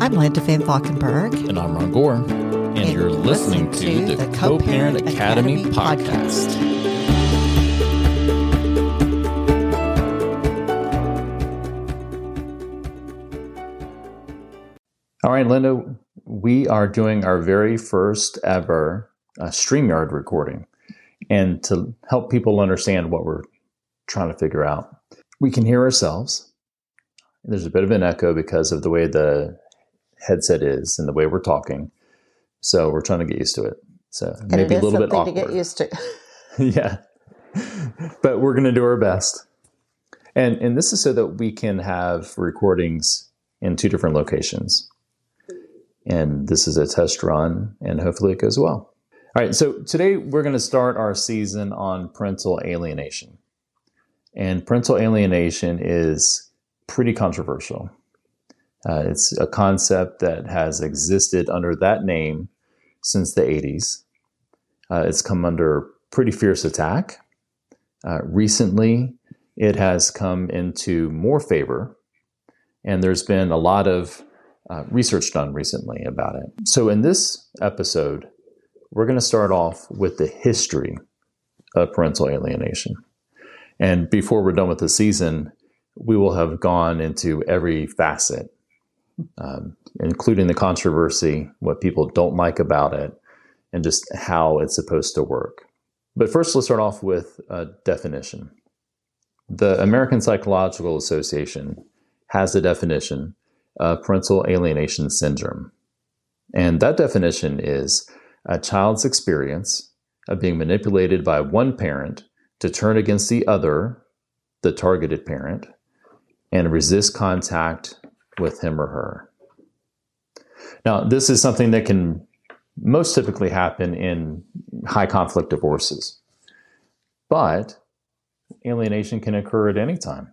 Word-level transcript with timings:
I'm 0.00 0.12
Linda 0.12 0.40
Van 0.42 0.62
Valkenburg. 0.62 1.34
And 1.34 1.58
I'm 1.58 1.74
Ron 1.74 1.90
Gore. 1.90 2.14
And, 2.14 2.78
and 2.78 2.92
you're 2.92 3.10
listening, 3.10 3.72
listening 3.72 4.06
to, 4.06 4.16
to, 4.16 4.24
the 4.24 4.36
Co 4.36 4.56
Parent 4.58 5.00
Academy, 5.00 5.64
Academy, 5.64 5.74
podcast. 5.74 6.46
podcast. 6.46 6.74
All 15.24 15.32
right, 15.32 15.46
Linda, 15.46 15.96
we 16.24 16.68
are 16.68 16.86
doing 16.86 17.24
our 17.24 17.38
very 17.38 17.76
first 17.76 18.38
ever 18.44 19.10
uh, 19.40 19.46
StreamYard 19.46 20.12
recording. 20.12 20.66
And 21.30 21.62
to 21.64 21.94
help 22.08 22.30
people 22.30 22.60
understand 22.60 23.10
what 23.10 23.24
we're 23.24 23.42
trying 24.06 24.32
to 24.32 24.38
figure 24.38 24.64
out, 24.64 24.96
we 25.40 25.50
can 25.50 25.64
hear 25.64 25.82
ourselves. 25.82 26.52
There's 27.44 27.66
a 27.66 27.70
bit 27.70 27.84
of 27.84 27.90
an 27.90 28.02
echo 28.02 28.34
because 28.34 28.72
of 28.72 28.82
the 28.82 28.90
way 28.90 29.06
the 29.06 29.58
headset 30.26 30.62
is 30.62 30.98
and 30.98 31.06
the 31.06 31.12
way 31.12 31.26
we're 31.26 31.40
talking. 31.40 31.90
So 32.60 32.88
we're 32.88 33.02
trying 33.02 33.20
to 33.20 33.26
get 33.26 33.38
used 33.38 33.54
to 33.56 33.64
it. 33.64 33.74
So 34.10 34.34
and 34.40 34.52
maybe 34.52 34.76
a 34.76 34.80
little 34.80 35.00
bit 35.00 35.12
awkward. 35.12 35.34
to 35.34 35.40
get 35.40 35.52
used 35.52 35.76
to. 35.78 35.90
yeah, 36.58 36.98
but 38.22 38.40
we're 38.40 38.54
going 38.54 38.64
to 38.64 38.72
do 38.72 38.84
our 38.84 38.96
best. 38.96 39.46
And 40.36 40.56
and 40.58 40.78
this 40.78 40.92
is 40.92 41.02
so 41.02 41.12
that 41.12 41.26
we 41.38 41.50
can 41.50 41.80
have 41.80 42.32
recordings 42.38 43.30
in 43.60 43.76
two 43.76 43.88
different 43.88 44.14
locations. 44.14 44.88
And 46.06 46.48
this 46.48 46.68
is 46.68 46.76
a 46.76 46.86
test 46.86 47.22
run, 47.22 47.74
and 47.80 48.00
hopefully 48.00 48.32
it 48.32 48.38
goes 48.38 48.58
well. 48.58 48.93
All 49.36 49.42
right, 49.42 49.52
so 49.52 49.82
today 49.82 50.16
we're 50.16 50.44
going 50.44 50.52
to 50.52 50.60
start 50.60 50.96
our 50.96 51.12
season 51.12 51.72
on 51.72 52.08
parental 52.08 52.60
alienation. 52.64 53.36
And 54.36 54.64
parental 54.64 54.96
alienation 54.96 55.80
is 55.82 56.52
pretty 56.86 57.12
controversial. 57.12 57.90
Uh, 58.88 59.02
it's 59.06 59.36
a 59.40 59.48
concept 59.48 60.20
that 60.20 60.46
has 60.46 60.80
existed 60.80 61.48
under 61.50 61.74
that 61.74 62.04
name 62.04 62.48
since 63.02 63.34
the 63.34 63.40
80s. 63.40 64.04
Uh, 64.88 65.02
it's 65.08 65.20
come 65.20 65.44
under 65.44 65.88
pretty 66.12 66.30
fierce 66.30 66.64
attack. 66.64 67.18
Uh, 68.06 68.20
recently, 68.22 69.14
it 69.56 69.74
has 69.74 70.12
come 70.12 70.48
into 70.50 71.10
more 71.10 71.40
favor, 71.40 71.96
and 72.84 73.02
there's 73.02 73.24
been 73.24 73.50
a 73.50 73.58
lot 73.58 73.88
of 73.88 74.22
uh, 74.70 74.84
research 74.92 75.32
done 75.32 75.52
recently 75.52 76.04
about 76.04 76.36
it. 76.36 76.68
So, 76.68 76.88
in 76.88 77.00
this 77.00 77.48
episode, 77.60 78.28
we're 78.94 79.06
going 79.06 79.18
to 79.18 79.24
start 79.24 79.50
off 79.50 79.86
with 79.90 80.16
the 80.16 80.26
history 80.26 80.96
of 81.76 81.92
parental 81.92 82.28
alienation. 82.28 82.94
And 83.78 84.08
before 84.08 84.42
we're 84.42 84.52
done 84.52 84.68
with 84.68 84.78
the 84.78 84.88
season, 84.88 85.52
we 85.96 86.16
will 86.16 86.34
have 86.34 86.60
gone 86.60 87.00
into 87.00 87.42
every 87.44 87.86
facet 87.86 88.54
um, 89.38 89.76
including 90.00 90.46
the 90.46 90.54
controversy, 90.54 91.48
what 91.60 91.80
people 91.80 92.08
don't 92.08 92.36
like 92.36 92.58
about 92.58 92.94
it, 92.94 93.12
and 93.72 93.84
just 93.84 94.04
how 94.14 94.58
it's 94.58 94.74
supposed 94.74 95.14
to 95.14 95.22
work. 95.22 95.66
But 96.16 96.30
first, 96.30 96.54
let's 96.54 96.66
start 96.66 96.80
off 96.80 97.02
with 97.02 97.40
a 97.50 97.66
definition. 97.84 98.50
The 99.48 99.80
American 99.82 100.20
Psychological 100.20 100.96
Association 100.96 101.84
has 102.28 102.54
a 102.54 102.60
definition 102.60 103.34
of 103.78 104.02
parental 104.02 104.44
alienation 104.48 105.10
syndrome. 105.10 105.72
And 106.54 106.80
that 106.80 106.96
definition 106.96 107.60
is 107.60 108.08
a 108.46 108.58
child's 108.58 109.04
experience 109.04 109.92
of 110.28 110.40
being 110.40 110.58
manipulated 110.58 111.24
by 111.24 111.40
one 111.40 111.76
parent 111.76 112.24
to 112.60 112.70
turn 112.70 112.96
against 112.96 113.28
the 113.28 113.46
other, 113.46 114.02
the 114.62 114.72
targeted 114.72 115.26
parent, 115.26 115.66
and 116.52 116.72
resist 116.72 117.14
contact 117.14 117.96
with 118.38 118.62
him 118.62 118.80
or 118.80 118.86
her. 118.86 119.30
Now, 120.84 121.04
this 121.04 121.30
is 121.30 121.40
something 121.40 121.70
that 121.72 121.86
can 121.86 122.26
most 122.80 123.14
typically 123.14 123.50
happen 123.50 123.94
in 123.94 124.44
high 124.86 125.06
conflict 125.06 125.50
divorces, 125.50 126.20
but 127.28 127.78
alienation 128.66 129.20
can 129.20 129.34
occur 129.34 129.68
at 129.68 129.78
any 129.78 129.96
time, 129.96 130.32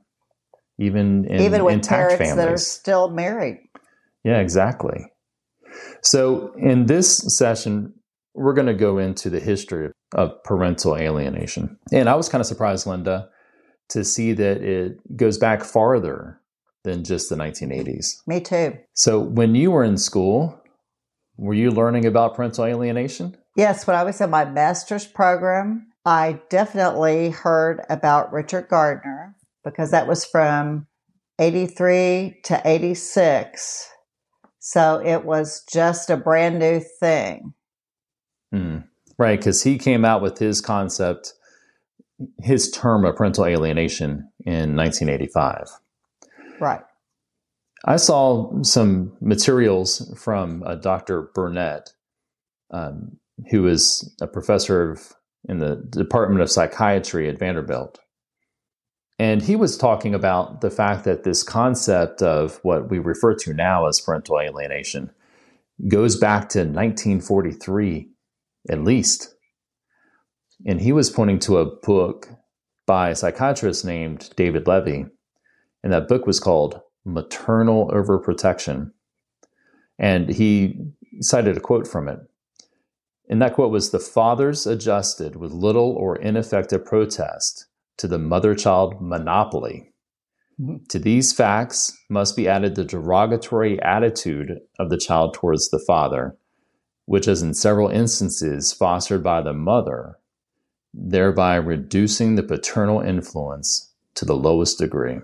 even 0.77 1.25
in 1.25 1.41
even 1.41 1.63
with 1.63 1.75
intact 1.75 2.09
parents 2.09 2.17
families 2.17 2.35
that 2.35 2.47
are 2.47 2.57
still 2.57 3.09
married. 3.09 3.59
Yeah, 4.23 4.39
exactly. 4.39 5.05
So, 6.01 6.53
in 6.57 6.85
this 6.87 7.23
session, 7.37 7.93
we're 8.33 8.53
going 8.53 8.67
to 8.67 8.73
go 8.73 8.97
into 8.97 9.29
the 9.29 9.39
history 9.39 9.91
of 10.13 10.43
parental 10.43 10.95
alienation. 10.97 11.77
And 11.91 12.09
I 12.09 12.15
was 12.15 12.29
kind 12.29 12.41
of 12.41 12.47
surprised, 12.47 12.87
Linda, 12.87 13.29
to 13.89 14.03
see 14.03 14.33
that 14.33 14.61
it 14.61 15.17
goes 15.17 15.37
back 15.37 15.63
farther 15.63 16.39
than 16.83 17.03
just 17.03 17.29
the 17.29 17.35
1980s. 17.35 18.17
Me 18.25 18.39
too. 18.39 18.77
So, 18.93 19.19
when 19.19 19.55
you 19.55 19.71
were 19.71 19.83
in 19.83 19.97
school, 19.97 20.59
were 21.37 21.53
you 21.53 21.71
learning 21.71 22.05
about 22.05 22.35
parental 22.35 22.65
alienation? 22.65 23.37
Yes, 23.55 23.85
when 23.85 23.95
I 23.95 24.03
was 24.03 24.21
in 24.21 24.29
my 24.29 24.45
master's 24.45 25.05
program, 25.05 25.87
I 26.05 26.41
definitely 26.49 27.29
heard 27.29 27.81
about 27.89 28.31
Richard 28.31 28.67
Gardner 28.69 29.35
because 29.63 29.91
that 29.91 30.07
was 30.07 30.25
from 30.25 30.87
83 31.39 32.39
to 32.45 32.61
86. 32.63 33.89
So 34.59 35.01
it 35.03 35.25
was 35.25 35.63
just 35.71 36.09
a 36.09 36.17
brand 36.17 36.59
new 36.59 36.81
thing. 36.99 37.53
Mm, 38.53 38.85
right, 39.17 39.39
because 39.39 39.63
he 39.63 39.77
came 39.77 40.05
out 40.05 40.21
with 40.21 40.37
his 40.37 40.61
concept, 40.61 41.33
his 42.39 42.69
term 42.71 43.05
of 43.05 43.15
parental 43.15 43.45
alienation 43.45 44.29
in 44.45 44.75
1985. 44.75 45.69
Right. 46.59 46.81
I 47.85 47.95
saw 47.95 48.61
some 48.61 49.13
materials 49.21 50.13
from 50.17 50.63
uh, 50.63 50.75
Dr. 50.75 51.29
Bernet, 51.33 51.89
um, 52.69 53.17
who 53.49 53.67
is 53.67 54.15
a 54.21 54.27
professor 54.27 54.91
of, 54.91 55.13
in 55.49 55.57
the 55.57 55.77
Department 55.89 56.41
of 56.41 56.51
Psychiatry 56.51 57.27
at 57.27 57.39
Vanderbilt. 57.39 57.99
And 59.17 59.41
he 59.41 59.55
was 59.55 59.77
talking 59.77 60.13
about 60.13 60.61
the 60.61 60.71
fact 60.71 61.03
that 61.05 61.23
this 61.23 61.43
concept 61.43 62.21
of 62.21 62.59
what 62.63 62.89
we 62.89 62.99
refer 62.99 63.35
to 63.35 63.53
now 63.53 63.87
as 63.87 63.99
parental 63.99 64.39
alienation 64.39 65.11
goes 65.87 66.17
back 66.17 66.49
to 66.49 66.59
1943 66.59 68.10
at 68.69 68.83
least. 68.83 69.35
And 70.65 70.81
he 70.81 70.91
was 70.91 71.09
pointing 71.09 71.39
to 71.39 71.57
a 71.57 71.65
book 71.65 72.29
by 72.85 73.09
a 73.09 73.15
psychiatrist 73.15 73.85
named 73.85 74.29
David 74.35 74.67
Levy 74.67 75.05
and 75.83 75.93
that 75.93 76.07
book 76.07 76.27
was 76.27 76.39
called 76.39 76.81
Maternal 77.05 77.89
Overprotection. 77.89 78.91
And 79.97 80.29
he 80.29 80.79
cited 81.19 81.57
a 81.57 81.61
quote 81.61 81.87
from 81.87 82.07
it. 82.07 82.19
And 83.29 83.41
that 83.41 83.53
quote 83.53 83.71
was 83.71 83.89
The 83.89 83.99
fathers 83.99 84.67
adjusted 84.67 85.35
with 85.35 85.51
little 85.51 85.95
or 85.97 86.15
ineffective 86.17 86.85
protest 86.85 87.67
to 87.97 88.07
the 88.07 88.19
mother 88.19 88.55
child 88.55 89.01
monopoly. 89.01 89.93
Mm-hmm. 90.59 90.85
To 90.89 90.99
these 90.99 91.33
facts 91.33 91.97
must 92.09 92.35
be 92.35 92.47
added 92.47 92.75
the 92.75 92.83
derogatory 92.83 93.81
attitude 93.81 94.59
of 94.79 94.89
the 94.89 94.97
child 94.97 95.33
towards 95.33 95.69
the 95.69 95.83
father, 95.87 96.35
which 97.05 97.27
is 97.27 97.41
in 97.41 97.53
several 97.53 97.89
instances 97.89 98.73
fostered 98.73 99.23
by 99.23 99.41
the 99.41 99.53
mother, 99.53 100.17
thereby 100.93 101.55
reducing 101.55 102.35
the 102.35 102.43
paternal 102.43 103.01
influence 103.01 103.93
to 104.15 104.25
the 104.25 104.35
lowest 104.35 104.77
degree. 104.77 105.19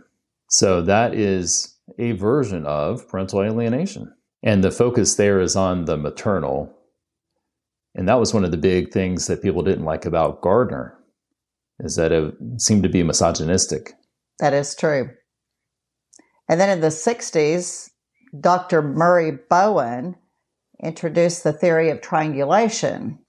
So 0.50 0.82
that 0.82 1.14
is 1.14 1.76
a 2.00 2.14
version 2.14 2.66
of 2.66 3.08
parental 3.08 3.42
alienation. 3.42 4.14
And 4.44 4.64
the 4.64 4.72
focus 4.72 5.16
there 5.16 5.40
is 5.40 5.56
on 5.56 5.86
the 5.86 5.98
maternal. 5.98 6.74
And 7.96 8.08
that 8.08 8.20
was 8.20 8.34
one 8.34 8.46
of 8.46 8.52
the 8.52 8.58
big 8.58 8.92
things 8.92 9.28
that 9.28 9.42
people 9.42 9.64
didn't 9.64 9.86
like 9.86 10.06
about 10.06 10.42
Gardner, 10.42 10.98
is 11.80 11.96
that 11.96 12.12
it 12.12 12.36
seemed 12.58 12.84
to 12.84 12.90
be 12.90 13.04
misogynistic. 13.04 13.94
That 14.40 14.54
is 14.54 14.76
true. 14.76 15.10
And 16.48 16.62
then 16.62 16.70
in 16.70 16.82
the 16.82 16.88
60s, 16.88 17.90
Dr. 18.40 18.82
Murray 18.82 19.38
Bowen 19.50 20.16
introduced 20.84 21.44
the 21.44 21.54
theory 21.54 21.90
of 21.90 22.02
triangulation. 22.02 23.20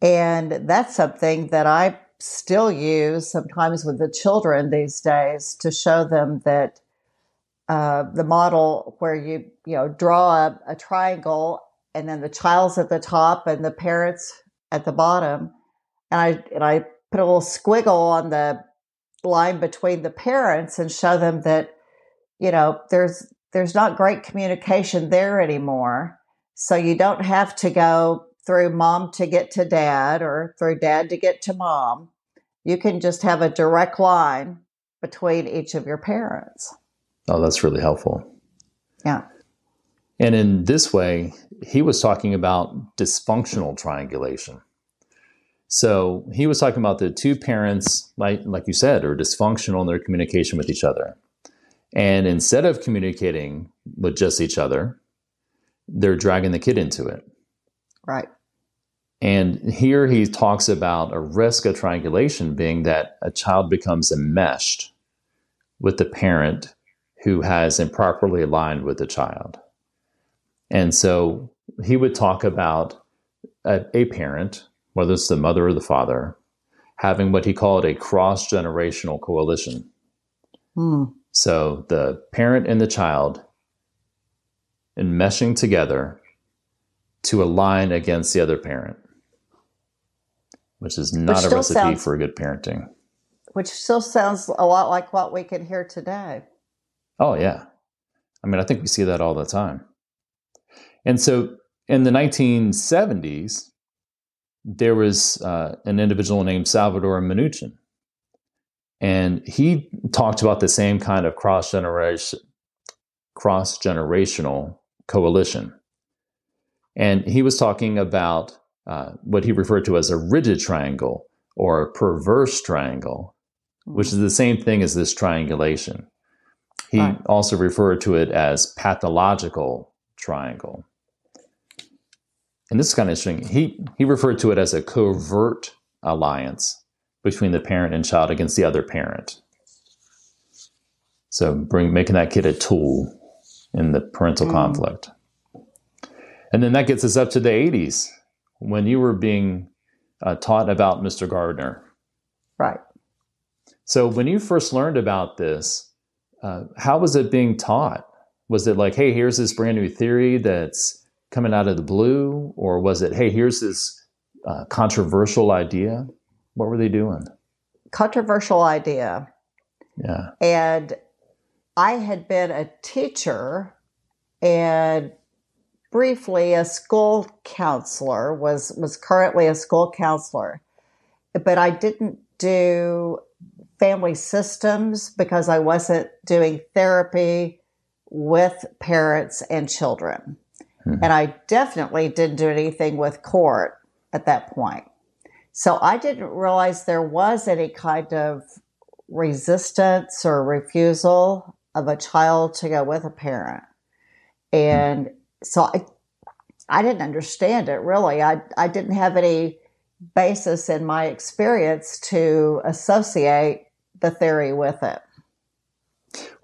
And 0.00 0.68
that's 0.68 0.94
something 0.94 1.48
that 1.48 1.66
I 1.66 1.98
still 2.18 2.70
use 2.70 3.30
sometimes 3.30 3.84
with 3.84 3.98
the 3.98 4.10
children 4.10 4.70
these 4.70 5.00
days 5.00 5.54
to 5.60 5.70
show 5.70 6.04
them 6.04 6.40
that 6.44 6.80
uh, 7.68 8.04
the 8.14 8.24
model 8.24 8.96
where 8.98 9.14
you 9.14 9.44
you 9.66 9.74
know 9.74 9.88
draw 9.88 10.46
a, 10.46 10.60
a, 10.68 10.76
triangle 10.76 11.60
and 11.94 12.08
then 12.08 12.20
the 12.20 12.28
child's 12.28 12.76
at 12.76 12.90
the 12.90 13.00
top 13.00 13.46
and 13.46 13.64
the 13.64 13.70
parents 13.70 14.42
at 14.70 14.84
the 14.84 14.92
bottom 14.92 15.50
and 16.10 16.20
i 16.20 16.44
and 16.54 16.62
i 16.62 16.80
put 17.10 17.20
a 17.20 17.24
little 17.24 17.40
squiggle 17.40 18.10
on 18.10 18.28
the 18.28 18.62
line 19.22 19.58
between 19.60 20.02
the 20.02 20.10
parents 20.10 20.78
and 20.78 20.92
show 20.92 21.16
them 21.16 21.40
that 21.40 21.70
you 22.38 22.50
know 22.50 22.78
there's 22.90 23.32
there's 23.54 23.74
not 23.74 23.96
great 23.96 24.22
communication 24.24 25.08
there 25.08 25.40
anymore 25.40 26.20
so 26.54 26.74
you 26.76 26.96
don't 26.96 27.24
have 27.24 27.56
to 27.56 27.70
go 27.70 28.26
through 28.46 28.70
mom 28.70 29.10
to 29.12 29.26
get 29.26 29.50
to 29.52 29.64
dad 29.64 30.22
or 30.22 30.54
through 30.58 30.78
dad 30.78 31.08
to 31.08 31.16
get 31.16 31.40
to 31.42 31.54
mom. 31.54 32.10
You 32.64 32.76
can 32.76 33.00
just 33.00 33.22
have 33.22 33.40
a 33.40 33.48
direct 33.48 33.98
line 33.98 34.58
between 35.00 35.48
each 35.48 35.74
of 35.74 35.86
your 35.86 35.98
parents. 35.98 36.74
Oh, 37.28 37.40
that's 37.40 37.64
really 37.64 37.80
helpful. 37.80 38.24
Yeah. 39.04 39.22
And 40.18 40.34
in 40.34 40.64
this 40.64 40.92
way, 40.92 41.32
he 41.62 41.80
was 41.80 42.00
talking 42.00 42.34
about 42.34 42.96
dysfunctional 42.96 43.76
triangulation. 43.76 44.60
So 45.68 46.28
he 46.32 46.46
was 46.46 46.60
talking 46.60 46.80
about 46.80 46.98
the 46.98 47.10
two 47.10 47.34
parents, 47.34 48.12
like, 48.16 48.42
like 48.44 48.64
you 48.66 48.74
said, 48.74 49.04
are 49.04 49.16
dysfunctional 49.16 49.80
in 49.80 49.86
their 49.86 49.98
communication 49.98 50.58
with 50.58 50.70
each 50.70 50.84
other. 50.84 51.16
And 51.94 52.26
instead 52.26 52.64
of 52.64 52.80
communicating 52.80 53.70
with 53.96 54.16
just 54.16 54.40
each 54.40 54.58
other, 54.58 54.98
they're 55.86 56.16
dragging 56.16 56.50
the 56.50 56.58
kid 56.58 56.76
into 56.76 57.06
it. 57.06 57.24
Right. 58.06 58.28
And 59.20 59.72
here 59.72 60.06
he 60.06 60.26
talks 60.26 60.68
about 60.68 61.14
a 61.14 61.20
risk 61.20 61.64
of 61.64 61.76
triangulation 61.76 62.54
being 62.54 62.82
that 62.82 63.16
a 63.22 63.30
child 63.30 63.70
becomes 63.70 64.12
enmeshed 64.12 64.92
with 65.80 65.96
the 65.96 66.04
parent 66.04 66.74
who 67.22 67.40
has 67.40 67.80
improperly 67.80 68.42
aligned 68.42 68.84
with 68.84 68.98
the 68.98 69.06
child. 69.06 69.58
And 70.70 70.94
so 70.94 71.50
he 71.84 71.96
would 71.96 72.14
talk 72.14 72.44
about 72.44 73.02
a, 73.64 73.84
a 73.94 74.04
parent, 74.06 74.66
whether 74.92 75.14
it's 75.14 75.28
the 75.28 75.36
mother 75.36 75.66
or 75.66 75.72
the 75.72 75.80
father, 75.80 76.36
having 76.96 77.32
what 77.32 77.44
he 77.44 77.54
called 77.54 77.84
a 77.84 77.94
cross 77.94 78.48
generational 78.48 79.20
coalition. 79.20 79.88
Hmm. 80.74 81.04
So 81.34 81.84
the 81.88 82.22
parent 82.32 82.68
and 82.68 82.80
the 82.80 82.86
child 82.86 83.42
enmeshing 84.96 85.56
together 85.56 86.20
to 87.24 87.42
align 87.42 87.90
against 87.90 88.32
the 88.32 88.40
other 88.40 88.56
parent, 88.56 88.96
which 90.78 90.96
is 90.96 91.12
not 91.12 91.42
Which 91.42 91.52
a 91.52 91.56
recipe 91.56 91.74
sounds- 91.74 92.04
for 92.04 92.16
good 92.16 92.36
parenting. 92.36 92.88
Which 93.52 93.66
still 93.68 94.00
sounds 94.00 94.48
a 94.48 94.66
lot 94.66 94.90
like 94.90 95.12
what 95.12 95.32
we 95.32 95.44
can 95.44 95.66
hear 95.66 95.84
today. 95.84 96.44
Oh, 97.18 97.34
yeah. 97.34 97.66
I 98.42 98.46
mean, 98.46 98.60
I 98.60 98.64
think 98.64 98.80
we 98.80 98.88
see 98.88 99.04
that 99.04 99.20
all 99.20 99.34
the 99.34 99.44
time. 99.44 99.84
And 101.04 101.20
so 101.20 101.56
in 101.88 102.02
the 102.04 102.10
1970s, 102.10 103.70
there 104.64 104.94
was 104.94 105.40
uh, 105.42 105.76
an 105.84 106.00
individual 106.00 106.42
named 106.44 106.66
Salvador 106.66 107.20
Minuchin. 107.20 107.74
And 109.04 109.46
he 109.46 109.90
talked 110.12 110.40
about 110.40 110.60
the 110.60 110.68
same 110.68 110.98
kind 110.98 111.26
of 111.26 111.36
cross 111.36 111.70
generation, 111.70 112.38
cross 113.34 113.76
generational 113.78 114.78
coalition. 115.08 115.74
And 116.96 117.22
he 117.26 117.42
was 117.42 117.58
talking 117.58 117.98
about 117.98 118.56
uh, 118.86 119.10
what 119.22 119.44
he 119.44 119.52
referred 119.52 119.84
to 119.84 119.98
as 119.98 120.08
a 120.08 120.16
rigid 120.16 120.58
triangle 120.58 121.26
or 121.54 121.82
a 121.82 121.92
perverse 121.92 122.62
triangle, 122.62 123.36
which 123.84 124.06
is 124.06 124.16
the 124.16 124.30
same 124.30 124.56
thing 124.56 124.82
as 124.82 124.94
this 124.94 125.12
triangulation. 125.12 126.06
He 126.90 127.00
Right. 127.00 127.18
also 127.26 127.58
referred 127.58 128.00
to 128.02 128.14
it 128.14 128.30
as 128.30 128.72
pathological 128.78 129.92
triangle. 130.16 130.82
And 132.70 132.80
this 132.80 132.88
is 132.88 132.94
kind 132.94 133.10
of 133.10 133.18
interesting. 133.18 133.46
He 133.46 133.84
he 133.98 134.06
referred 134.06 134.38
to 134.38 134.50
it 134.50 134.56
as 134.56 134.72
a 134.72 134.82
covert 134.82 135.74
alliance 136.02 136.83
between 137.24 137.52
the 137.52 137.60
parent 137.60 137.94
and 137.94 138.04
child 138.04 138.30
against 138.30 138.56
the 138.56 138.64
other 138.64 138.82
parent. 138.82 139.40
So 141.30 141.54
bring 141.54 141.92
making 141.92 142.14
that 142.14 142.30
kid 142.30 142.46
a 142.46 142.52
tool 142.52 143.12
in 143.72 143.92
the 143.92 144.00
parental 144.00 144.46
Mm. 144.46 144.52
conflict. 144.52 145.10
And 146.52 146.62
then 146.62 146.72
that 146.74 146.86
gets 146.86 147.02
us 147.02 147.16
up 147.16 147.30
to 147.30 147.40
the 147.40 147.50
80s 147.50 148.08
when 148.60 148.86
you 148.86 149.00
were 149.00 149.12
being 149.14 149.68
uh, 150.22 150.36
taught 150.36 150.70
about 150.70 151.02
Mr. 151.02 151.28
Gardner. 151.28 151.82
Right. 152.58 152.78
So 153.84 154.06
when 154.06 154.26
you 154.28 154.38
first 154.38 154.72
learned 154.72 154.96
about 154.96 155.36
this, 155.36 155.90
uh, 156.42 156.64
how 156.76 156.98
was 156.98 157.16
it 157.16 157.30
being 157.30 157.56
taught? 157.56 158.06
Was 158.48 158.66
it 158.66 158.76
like, 158.76 158.94
hey, 158.94 159.12
here's 159.12 159.36
this 159.38 159.52
brand 159.52 159.76
new 159.76 159.88
theory 159.88 160.38
that's 160.38 161.04
coming 161.30 161.52
out 161.52 161.66
of 161.66 161.76
the 161.76 161.82
blue? 161.82 162.52
Or 162.56 162.80
was 162.80 163.02
it, 163.02 163.12
hey, 163.12 163.30
here's 163.30 163.60
this 163.60 164.00
uh, 164.46 164.64
controversial 164.66 165.50
idea? 165.50 166.06
What 166.54 166.68
were 166.68 166.76
they 166.76 166.88
doing? 166.88 167.24
Controversial 167.90 168.62
idea. 168.62 169.32
Yeah. 169.96 170.30
And 170.40 170.94
I 171.76 171.92
had 171.92 172.28
been 172.28 172.50
a 172.50 172.70
teacher 172.82 173.72
and 174.42 175.12
briefly 175.90 176.54
a 176.54 176.64
school 176.64 177.28
counselor 177.44 178.34
was 178.34 178.72
was 178.76 178.96
currently 178.96 179.46
a 179.46 179.54
school 179.54 179.92
counselor. 179.96 180.60
But 181.32 181.58
I 181.58 181.70
didn't 181.70 182.18
do 182.38 183.20
family 183.78 184.14
systems 184.14 185.10
because 185.10 185.48
I 185.48 185.58
wasn't 185.58 186.08
doing 186.24 186.60
therapy 186.74 187.60
with 188.10 188.64
parents 188.78 189.42
and 189.42 189.68
children. 189.68 190.36
Mhm. 190.86 191.00
And 191.02 191.12
I 191.12 191.34
definitely 191.46 192.08
didn't 192.08 192.36
do 192.36 192.48
anything 192.48 192.96
with 192.96 193.22
court 193.22 193.78
at 194.12 194.26
that 194.26 194.48
point. 194.48 194.84
So 195.56 195.78
I 195.80 195.98
didn't 195.98 196.30
realize 196.30 196.84
there 196.84 197.00
was 197.00 197.46
any 197.46 197.68
kind 197.68 198.12
of 198.12 198.42
resistance 199.08 200.24
or 200.24 200.42
refusal 200.42 201.56
of 201.76 201.86
a 201.86 201.96
child 201.96 202.54
to 202.54 202.68
go 202.68 202.82
with 202.82 203.04
a 203.04 203.10
parent. 203.10 203.62
And 204.52 205.10
so 205.44 205.62
I, 205.62 205.86
I 206.68 206.82
didn't 206.82 207.02
understand 207.02 207.68
it 207.68 207.76
really. 207.76 208.20
I, 208.20 208.42
I 208.56 208.66
didn't 208.66 208.96
have 208.96 209.16
any 209.16 209.58
basis 210.16 210.68
in 210.68 210.84
my 210.84 211.04
experience 211.04 212.00
to 212.00 212.60
associate 212.64 213.66
the 214.00 214.10
theory 214.10 214.52
with 214.52 214.82
it. 214.82 215.00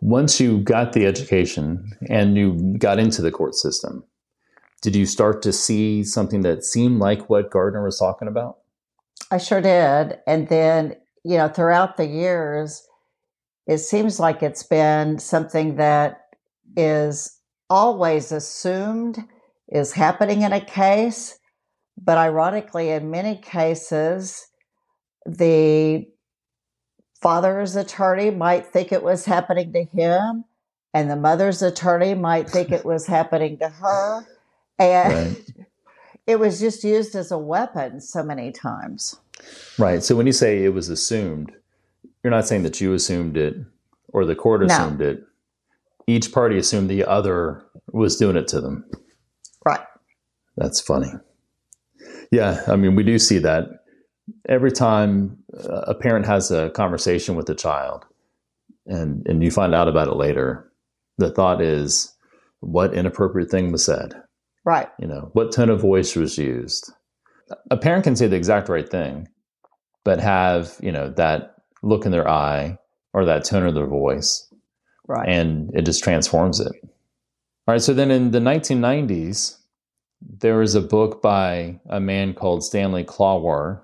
Once 0.01 0.41
you 0.41 0.59
got 0.59 0.93
the 0.93 1.05
education 1.05 1.99
and 2.09 2.37
you 2.37 2.77
got 2.79 3.01
into 3.01 3.23
the 3.23 3.33
court 3.33 3.57
system, 3.57 4.05
did 4.83 4.95
you 4.95 5.05
start 5.05 5.43
to 5.43 5.53
see 5.53 6.05
something 6.05 6.43
that 6.43 6.63
seemed 6.63 7.01
like 7.01 7.29
what 7.29 7.51
Gardner 7.51 7.83
was 7.83 7.99
talking 7.99 8.29
about? 8.29 8.60
I 9.31 9.39
sure 9.39 9.61
did. 9.61 10.19
And 10.27 10.49
then, 10.49 10.97
you 11.25 11.37
know, 11.37 11.49
throughout 11.49 11.97
the 11.97 12.07
years, 12.07 12.87
it 13.67 13.79
seems 13.79 14.19
like 14.19 14.43
it's 14.43 14.63
been 14.63 15.19
something 15.19 15.77
that 15.77 16.23
is 16.77 17.39
always 17.69 18.33
assumed 18.33 19.19
is 19.69 19.93
happening 19.93 20.43
in 20.43 20.53
a 20.53 20.61
case. 20.61 21.39
But 22.03 22.19
ironically, 22.19 22.91
in 22.91 23.11
many 23.11 23.37
cases, 23.37 24.47
the 25.27 26.07
father's 27.21 27.77
attorney 27.77 28.31
might 28.31 28.67
think 28.67 28.91
it 28.91 29.03
was 29.03 29.25
happening 29.27 29.73
to 29.75 29.85
him, 29.85 30.45
and 30.95 31.11
the 31.11 31.17
mother's 31.17 31.63
attorney 31.63 32.15
might 32.15 32.49
think 32.49 32.73
it 32.73 32.85
was 32.85 33.07
happening 33.07 33.59
to 33.59 33.69
her. 33.69 34.27
And 34.79 35.37
Right. 35.37 35.67
it 36.27 36.39
was 36.39 36.61
just 36.61 36.85
used 36.85 37.15
as 37.15 37.31
a 37.31 37.39
weapon 37.39 38.01
so 38.01 38.23
many 38.23 38.53
times. 38.53 39.17
Right. 39.79 40.03
So 40.03 40.15
when 40.17 40.27
you 40.27 40.33
say 40.33 40.65
it 40.65 40.75
was 40.75 40.89
assumed, 40.89 41.53
you're 42.23 42.31
not 42.31 42.47
saying 42.47 42.63
that 42.65 42.81
you 42.81 42.93
assumed 42.93 43.37
it 43.37 43.55
or 44.13 44.25
the 44.25 44.35
court 44.35 44.61
No. 44.61 44.67
assumed 44.67 45.01
it. 45.01 45.23
Each 46.07 46.33
party 46.33 46.59
assumed 46.59 46.91
the 46.91 47.05
other 47.05 47.63
was 47.93 48.17
doing 48.17 48.37
it 48.37 48.49
to 48.49 48.61
them. 48.61 48.85
Right. 49.65 49.81
That's 50.57 50.81
funny. 50.81 51.13
Yeah, 52.33 52.63
I 52.69 52.77
mean, 52.77 52.95
we 52.95 53.03
do 53.03 53.19
see 53.19 53.39
that 53.39 53.65
every 54.49 54.71
time 54.71 55.39
a 55.65 55.95
parent 55.95 56.27
has 56.27 56.51
a 56.51 56.71
conversation 56.71 57.35
with 57.35 57.49
a 57.51 57.55
child, 57.55 58.05
and 58.87 59.27
and 59.27 59.43
you 59.43 59.51
find 59.51 59.75
out 59.75 59.89
about 59.89 60.09
it 60.09 60.15
later. 60.17 60.71
The 61.19 61.31
thought 61.31 61.61
is, 61.61 62.15
what 62.61 62.95
inappropriate 62.95 63.51
thing 63.51 63.73
was 63.73 63.85
said? 63.85 64.15
Right. 64.65 64.89
You 64.99 65.07
know, 65.07 65.31
what 65.33 65.53
tone 65.53 65.71
of 65.71 65.81
voice 65.81 66.15
was 66.17 66.37
used? 66.39 66.93
A 67.71 67.77
parent 67.77 68.05
can 68.05 68.17
say 68.17 68.27
the 68.27 68.37
exact 68.37 68.69
right 68.69 68.89
thing, 68.89 69.29
but 70.05 70.21
have 70.21 70.77
you 70.81 70.93
know 70.93 71.11
that 71.11 71.55
look 71.83 72.05
in 72.07 72.13
their 72.13 72.29
eye 72.29 72.79
or 73.13 73.25
that 73.25 73.45
tone 73.45 73.67
of 73.67 73.75
their 73.75 73.87
voice 73.87 74.47
Right. 75.09 75.29
and 75.29 75.71
it 75.75 75.83
just 75.83 76.05
transforms 76.05 76.61
it. 76.61 76.73
All 76.85 77.75
right, 77.75 77.83
so 77.83 77.93
then 77.93 78.11
in 78.11 78.31
the 78.31 78.39
1990s, 78.39 79.57
there 80.21 80.59
was 80.59 80.75
a 80.75 80.81
book 80.81 81.23
by 81.23 81.81
a 81.89 82.01
man 82.01 82.35
called 82.35 82.65
Stanley 82.65 83.05
Clawar 83.05 83.81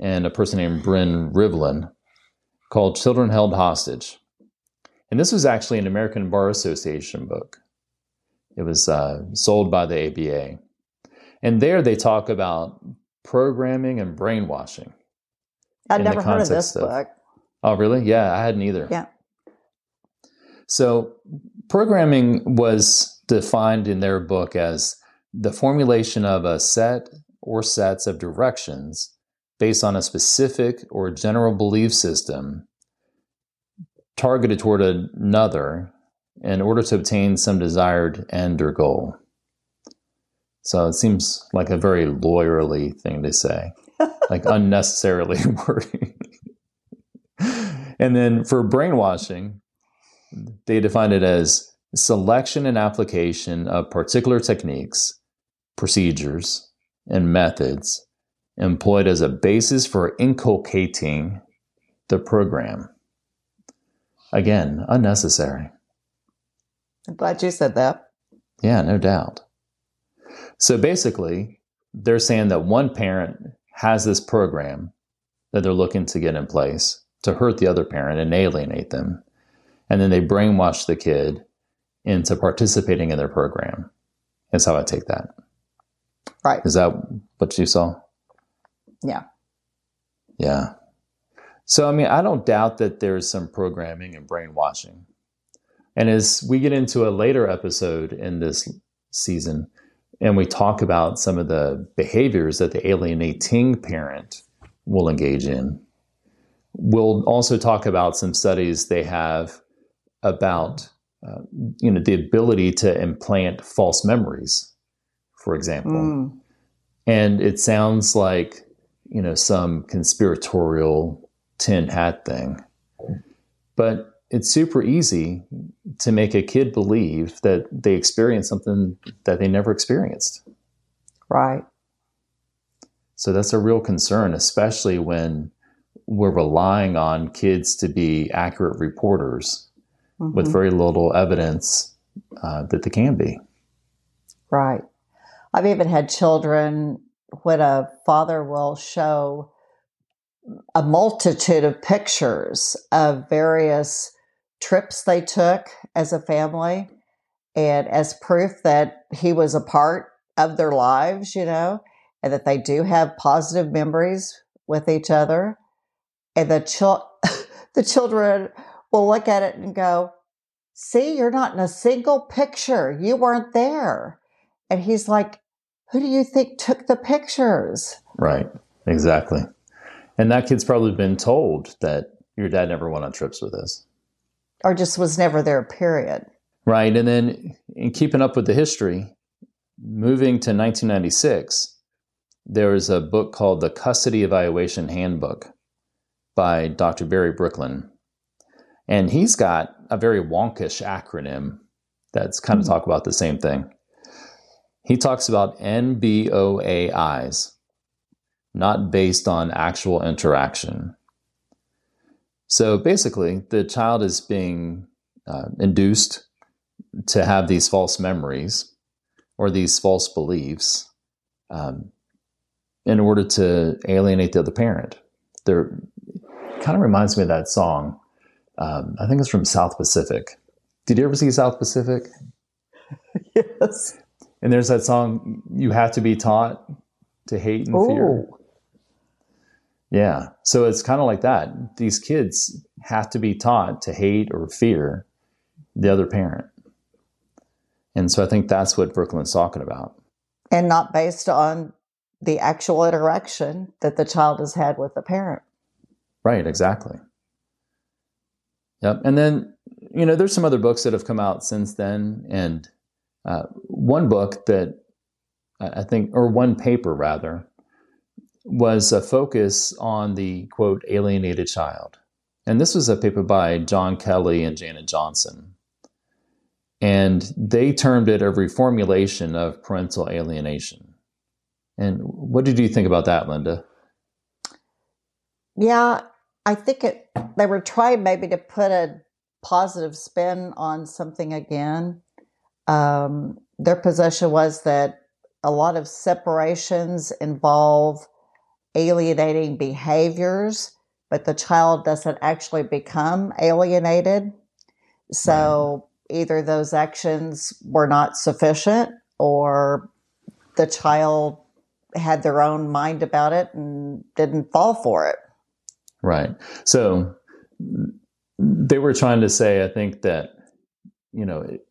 and 0.00 0.26
a 0.26 0.30
person 0.30 0.58
named 0.58 0.82
Brynne 0.82 1.32
Rivlin 1.32 1.90
called 2.70 2.96
Children 2.96 3.30
Held 3.30 3.54
Hostage. 3.54 4.18
And 5.10 5.18
this 5.18 5.32
was 5.32 5.46
actually 5.46 5.78
an 5.78 5.86
American 5.86 6.30
Bar 6.30 6.48
Association 6.48 7.26
book. 7.26 7.58
It 8.58 8.64
was 8.64 8.88
uh, 8.88 9.22
sold 9.34 9.70
by 9.70 9.86
the 9.86 10.08
ABA. 10.08 10.58
And 11.44 11.62
there 11.62 11.80
they 11.80 11.94
talk 11.94 12.28
about 12.28 12.84
programming 13.22 14.00
and 14.00 14.16
brainwashing. 14.16 14.92
I'd 15.88 16.02
never 16.02 16.20
heard 16.20 16.42
of 16.42 16.48
this 16.48 16.74
of- 16.74 16.82
book. 16.82 17.08
Oh, 17.62 17.76
really? 17.76 18.04
Yeah, 18.04 18.32
I 18.32 18.44
hadn't 18.44 18.62
either. 18.62 18.88
Yeah. 18.90 19.06
So, 20.66 21.14
programming 21.68 22.56
was 22.56 23.20
defined 23.28 23.86
in 23.88 24.00
their 24.00 24.20
book 24.20 24.56
as 24.56 24.96
the 25.32 25.52
formulation 25.52 26.24
of 26.24 26.44
a 26.44 26.58
set 26.58 27.08
or 27.40 27.62
sets 27.62 28.06
of 28.06 28.18
directions 28.18 29.16
based 29.58 29.84
on 29.84 29.94
a 29.94 30.02
specific 30.02 30.84
or 30.90 31.10
general 31.10 31.54
belief 31.54 31.94
system 31.94 32.66
targeted 34.16 34.58
toward 34.58 34.80
another 34.80 35.92
in 36.42 36.60
order 36.60 36.82
to 36.82 36.94
obtain 36.94 37.36
some 37.36 37.58
desired 37.58 38.24
end 38.30 38.62
or 38.62 38.72
goal. 38.72 39.16
So 40.62 40.86
it 40.86 40.94
seems 40.94 41.42
like 41.52 41.70
a 41.70 41.78
very 41.78 42.06
lawyerly 42.06 42.98
thing 43.00 43.22
to 43.22 43.32
say, 43.32 43.72
like 44.30 44.44
unnecessarily 44.44 45.38
wordy. 45.68 46.14
and 47.98 48.14
then 48.14 48.44
for 48.44 48.62
brainwashing, 48.62 49.60
they 50.66 50.80
define 50.80 51.12
it 51.12 51.22
as 51.22 51.66
selection 51.94 52.66
and 52.66 52.76
application 52.76 53.66
of 53.66 53.90
particular 53.90 54.40
techniques, 54.40 55.18
procedures, 55.76 56.70
and 57.06 57.32
methods 57.32 58.06
employed 58.58 59.06
as 59.06 59.20
a 59.20 59.28
basis 59.28 59.86
for 59.86 60.14
inculcating 60.18 61.40
the 62.08 62.18
program. 62.18 62.88
Again, 64.32 64.84
unnecessary. 64.88 65.70
I'm 67.08 67.16
glad 67.16 67.42
you 67.42 67.50
said 67.50 67.74
that. 67.74 68.10
Yeah, 68.62 68.82
no 68.82 68.98
doubt. 68.98 69.40
So 70.58 70.76
basically, 70.76 71.60
they're 71.94 72.18
saying 72.18 72.48
that 72.48 72.64
one 72.64 72.92
parent 72.92 73.52
has 73.72 74.04
this 74.04 74.20
program 74.20 74.92
that 75.52 75.62
they're 75.62 75.72
looking 75.72 76.04
to 76.06 76.20
get 76.20 76.34
in 76.34 76.46
place 76.46 77.04
to 77.22 77.34
hurt 77.34 77.58
the 77.58 77.66
other 77.66 77.84
parent 77.84 78.20
and 78.20 78.34
alienate 78.34 78.90
them. 78.90 79.22
And 79.88 80.00
then 80.00 80.10
they 80.10 80.20
brainwash 80.20 80.86
the 80.86 80.96
kid 80.96 81.44
into 82.04 82.36
participating 82.36 83.10
in 83.10 83.16
their 83.16 83.28
program. 83.28 83.90
Is 84.52 84.64
how 84.64 84.76
I 84.76 84.82
take 84.82 85.06
that. 85.06 85.34
Right. 86.44 86.60
Is 86.64 86.74
that 86.74 86.92
what 87.38 87.56
you 87.58 87.66
saw? 87.66 88.00
Yeah. 89.02 89.24
Yeah. 90.38 90.74
So, 91.64 91.88
I 91.88 91.92
mean, 91.92 92.06
I 92.06 92.22
don't 92.22 92.46
doubt 92.46 92.78
that 92.78 93.00
there's 93.00 93.28
some 93.28 93.48
programming 93.48 94.14
and 94.14 94.26
brainwashing. 94.26 95.06
And 95.98 96.08
as 96.08 96.46
we 96.48 96.60
get 96.60 96.72
into 96.72 97.08
a 97.08 97.10
later 97.10 97.50
episode 97.50 98.12
in 98.12 98.38
this 98.38 98.68
season, 99.10 99.68
and 100.20 100.36
we 100.36 100.46
talk 100.46 100.80
about 100.80 101.18
some 101.18 101.38
of 101.38 101.48
the 101.48 101.88
behaviors 101.96 102.58
that 102.58 102.70
the 102.70 102.88
alienating 102.88 103.74
parent 103.74 104.42
will 104.86 105.08
engage 105.08 105.44
in, 105.44 105.80
we'll 106.74 107.24
also 107.24 107.58
talk 107.58 107.84
about 107.84 108.16
some 108.16 108.32
studies 108.32 108.86
they 108.86 109.02
have 109.02 109.60
about 110.22 110.88
uh, 111.26 111.40
you 111.80 111.90
know 111.90 112.00
the 112.00 112.14
ability 112.14 112.70
to 112.70 113.00
implant 113.00 113.64
false 113.64 114.04
memories 114.04 114.72
for 115.36 115.54
example 115.56 115.92
mm. 115.92 116.38
and 117.06 117.40
it 117.40 117.58
sounds 117.58 118.14
like 118.14 118.66
you 119.08 119.20
know 119.20 119.34
some 119.34 119.82
conspiratorial 119.84 121.28
tin 121.58 121.88
hat 121.88 122.24
thing 122.24 122.60
but 123.74 124.20
it's 124.30 124.48
super 124.50 124.82
easy 124.82 125.42
to 125.98 126.12
make 126.12 126.34
a 126.34 126.42
kid 126.42 126.72
believe 126.72 127.40
that 127.42 127.66
they 127.72 127.94
experienced 127.94 128.48
something 128.48 128.96
that 129.24 129.38
they 129.38 129.48
never 129.48 129.70
experienced 129.70 130.48
right 131.28 131.64
so 133.16 133.32
that's 133.32 133.52
a 133.52 133.58
real 133.58 133.80
concern 133.80 134.34
especially 134.34 134.98
when 134.98 135.50
we're 136.08 136.30
relying 136.30 136.96
on 136.96 137.28
kids 137.28 137.76
to 137.76 137.86
be 137.86 138.30
accurate 138.30 138.80
reporters 138.80 139.68
mm-hmm. 140.18 140.34
with 140.34 140.50
very 140.50 140.70
little 140.70 141.14
evidence 141.14 141.94
uh, 142.42 142.64
that 142.64 142.82
they 142.82 142.90
can 142.90 143.14
be. 143.14 143.38
Right. 144.50 144.82
I've 145.52 145.66
even 145.66 145.86
had 145.86 146.08
children 146.08 147.00
when 147.42 147.60
a 147.60 147.90
father 148.06 148.42
will 148.42 148.74
show 148.74 149.52
a 150.74 150.82
multitude 150.82 151.62
of 151.62 151.82
pictures 151.82 152.74
of 152.90 153.28
various 153.28 154.10
trips 154.60 155.02
they 155.02 155.20
took 155.20 155.68
as 155.94 156.12
a 156.12 156.20
family 156.20 156.88
and 157.54 157.88
as 157.88 158.14
proof 158.14 158.62
that 158.62 159.06
he 159.12 159.32
was 159.32 159.54
a 159.54 159.60
part 159.60 160.12
of 160.36 160.56
their 160.56 160.72
lives, 160.72 161.34
you 161.34 161.44
know, 161.44 161.82
and 162.22 162.32
that 162.32 162.44
they 162.44 162.58
do 162.58 162.82
have 162.82 163.16
positive 163.16 163.72
memories 163.72 164.40
with 164.66 164.88
each 164.88 165.10
other. 165.10 165.58
And 166.36 166.50
the, 166.50 166.60
chil- 166.60 167.08
the 167.74 167.82
children 167.82 168.50
will 168.92 169.08
look 169.08 169.28
at 169.28 169.42
it 169.42 169.56
and 169.56 169.74
go, 169.74 170.12
See, 170.80 171.16
you're 171.16 171.32
not 171.32 171.54
in 171.54 171.58
a 171.58 171.66
single 171.66 172.20
picture. 172.20 172.96
You 173.00 173.16
weren't 173.16 173.52
there. 173.52 174.20
And 174.70 174.80
he's 174.80 175.08
like, 175.08 175.40
Who 175.90 175.98
do 175.98 176.06
you 176.06 176.22
think 176.22 176.58
took 176.58 176.86
the 176.86 176.94
pictures? 176.94 177.96
Right. 178.16 178.46
Exactly. 178.86 179.40
And 180.16 180.30
that 180.30 180.46
kid's 180.46 180.64
probably 180.64 180.92
been 180.92 181.16
told 181.16 181.76
that 181.80 182.12
your 182.36 182.48
dad 182.48 182.68
never 182.68 182.88
went 182.88 183.04
on 183.04 183.12
trips 183.12 183.42
with 183.42 183.54
us. 183.54 183.84
Or 184.64 184.74
just 184.74 184.98
was 184.98 185.18
never 185.18 185.42
there, 185.42 185.62
period. 185.62 186.26
Right. 186.66 186.96
And 186.96 187.06
then 187.08 187.56
in 187.76 187.92
keeping 187.92 188.20
up 188.20 188.36
with 188.36 188.46
the 188.46 188.54
history, 188.54 189.14
moving 189.80 190.40
to 190.40 190.50
1996, 190.52 191.76
there 192.44 192.70
was 192.70 192.90
a 192.90 193.00
book 193.00 193.32
called 193.32 193.60
The 193.60 193.70
Custody 193.70 194.22
Evaluation 194.22 194.88
Handbook 194.88 195.46
by 196.34 196.68
Dr. 196.68 197.04
Barry 197.04 197.32
Bricklin. 197.32 197.88
And 198.86 199.10
he's 199.10 199.36
got 199.36 199.74
a 199.90 199.96
very 199.96 200.22
wonkish 200.22 200.82
acronym 200.82 201.58
that's 202.12 202.40
kind 202.40 202.58
of 202.58 202.64
mm-hmm. 202.64 202.72
talk 202.72 202.86
about 202.86 203.04
the 203.04 203.12
same 203.12 203.38
thing. 203.38 203.70
He 204.84 204.96
talks 204.96 205.28
about 205.28 205.58
NBOAIs, 205.58 207.50
not 208.54 208.90
based 208.90 209.28
on 209.28 209.50
actual 209.50 210.02
interaction. 210.02 210.94
So 212.48 212.78
basically, 212.78 213.42
the 213.50 213.64
child 213.64 214.02
is 214.02 214.20
being 214.20 214.86
uh, 215.26 215.46
induced 215.60 216.24
to 217.06 217.24
have 217.24 217.48
these 217.48 217.68
false 217.68 218.00
memories 218.00 218.74
or 219.36 219.50
these 219.50 219.78
false 219.78 220.08
beliefs 220.08 220.90
um, 221.50 221.92
in 222.84 222.98
order 222.98 223.24
to 223.24 223.78
alienate 223.86 224.32
the 224.32 224.40
other 224.40 224.50
parent. 224.50 224.98
They're 225.44 225.78
kind 226.60 226.74
of 226.74 226.80
reminds 226.80 227.16
me 227.16 227.22
of 227.22 227.28
that 227.28 227.48
song 227.48 228.00
um, 228.58 228.96
I 229.00 229.06
think 229.06 229.20
it's 229.20 229.30
from 229.30 229.44
South 229.44 229.76
Pacific. 229.76 230.36
Did 230.86 230.98
you 230.98 231.04
ever 231.04 231.14
see 231.14 231.30
South 231.30 231.58
Pacific? 231.58 232.08
yes. 233.34 233.96
And 234.42 234.52
there's 234.52 234.68
that 234.68 234.82
song, 234.82 235.42
You 235.52 235.70
Have 235.70 235.92
to 235.92 236.00
Be 236.00 236.16
Taught 236.16 236.64
to 237.28 237.38
Hate 237.38 237.68
and 237.68 237.76
Ooh. 237.76 237.86
Fear. 237.86 238.26
Yeah. 239.90 240.28
So 240.42 240.64
it's 240.64 240.82
kind 240.82 241.00
of 241.00 241.06
like 241.06 241.22
that. 241.22 241.76
These 241.76 241.98
kids 241.98 242.64
have 242.82 243.08
to 243.10 243.18
be 243.18 243.34
taught 243.34 243.82
to 243.82 243.92
hate 243.92 244.28
or 244.32 244.48
fear 244.48 245.06
the 245.74 245.92
other 245.92 246.06
parent. 246.06 246.46
And 247.94 248.12
so 248.12 248.22
I 248.22 248.26
think 248.26 248.48
that's 248.48 248.76
what 248.76 248.94
Bricklin's 248.94 249.32
talking 249.32 249.62
about. 249.62 250.00
And 250.50 250.68
not 250.68 250.92
based 250.92 251.28
on 251.28 251.72
the 252.20 252.38
actual 252.38 252.84
interaction 252.84 253.72
that 253.80 253.96
the 253.96 254.04
child 254.04 254.40
has 254.40 254.54
had 254.54 254.78
with 254.78 254.94
the 254.94 255.02
parent. 255.02 255.42
Right, 256.24 256.46
exactly. 256.46 256.98
Yep. 258.82 259.02
And 259.04 259.16
then, 259.16 259.54
you 259.94 260.06
know, 260.06 260.14
there's 260.14 260.32
some 260.32 260.44
other 260.44 260.58
books 260.58 260.82
that 260.82 260.92
have 260.92 261.04
come 261.04 261.18
out 261.18 261.42
since 261.42 261.74
then. 261.74 262.26
And 262.28 262.68
uh, 263.24 263.44
one 263.64 264.08
book 264.08 264.46
that 264.46 264.80
I 265.60 265.82
think, 265.82 266.10
or 266.12 266.28
one 266.28 266.54
paper 266.54 266.94
rather, 266.94 267.47
was 268.48 268.92
a 268.92 269.00
focus 269.00 269.72
on 269.78 270.14
the 270.14 270.46
quote, 270.46 270.84
alienated 270.88 271.46
child. 271.46 271.98
And 272.46 272.60
this 272.60 272.74
was 272.74 272.88
a 272.88 272.96
paper 272.96 273.22
by 273.22 273.58
Joan 273.58 273.96
Kelly 273.96 274.42
and 274.42 274.56
Janet 274.56 274.88
Johnston. 274.88 275.54
And 276.80 277.30
they 277.36 277.72
termed 277.72 278.08
it 278.08 278.22
a 278.22 278.32
reformulation 278.32 279.34
of 279.34 279.62
parental 279.62 280.08
alienation. 280.08 280.94
And 281.76 282.00
what 282.02 282.44
did 282.44 282.58
you 282.58 282.68
think 282.68 282.86
about 282.86 283.04
that, 283.04 283.28
Linda? 283.28 283.64
Yeah, 285.56 286.02
I 286.46 286.54
think 286.54 286.84
it 286.84 287.10
they 287.36 287.46
were 287.46 287.60
trying 287.60 288.02
maybe 288.02 288.28
to 288.28 288.38
put 288.38 288.70
a 288.70 289.00
positive 289.42 289.96
spin 289.96 290.52
on 290.56 290.86
something 290.86 291.32
again. 291.32 292.02
Um, 292.66 293.38
their 293.58 293.76
position 293.76 294.30
was 294.30 294.62
that 294.62 295.02
a 295.42 295.50
lot 295.50 295.76
of 295.76 295.86
separations 295.88 297.12
involve 297.20 298.06
alienating 298.78 299.56
behaviors, 299.56 300.70
but 301.10 301.24
the 301.24 301.34
child 301.34 301.84
doesn't 301.84 302.18
actually 302.22 302.62
become 302.62 303.32
alienated. 303.40 304.32
So 305.12 305.88
either 306.10 306.42
those 306.42 306.72
actions 306.72 307.52
were 307.64 307.86
not 307.86 308.16
sufficient 308.16 308.90
or 309.18 309.90
the 310.56 310.66
child 310.66 311.38
had 311.96 312.22
their 312.22 312.40
own 312.40 312.70
mind 312.70 313.02
about 313.02 313.32
it 313.32 313.48
and 313.52 314.04
didn't 314.14 314.52
fall 314.52 314.74
for 314.74 315.08
it. 315.08 315.16
Right. 316.02 316.30
So 316.64 317.14
they 318.38 318.78
were 318.78 318.94
trying 318.94 319.20
to 319.22 319.28
say, 319.28 319.64
I 319.64 319.68
think 319.68 320.02
that, 320.02 320.30
you 321.12 321.24
know, 321.24 321.40
it, 321.40 321.66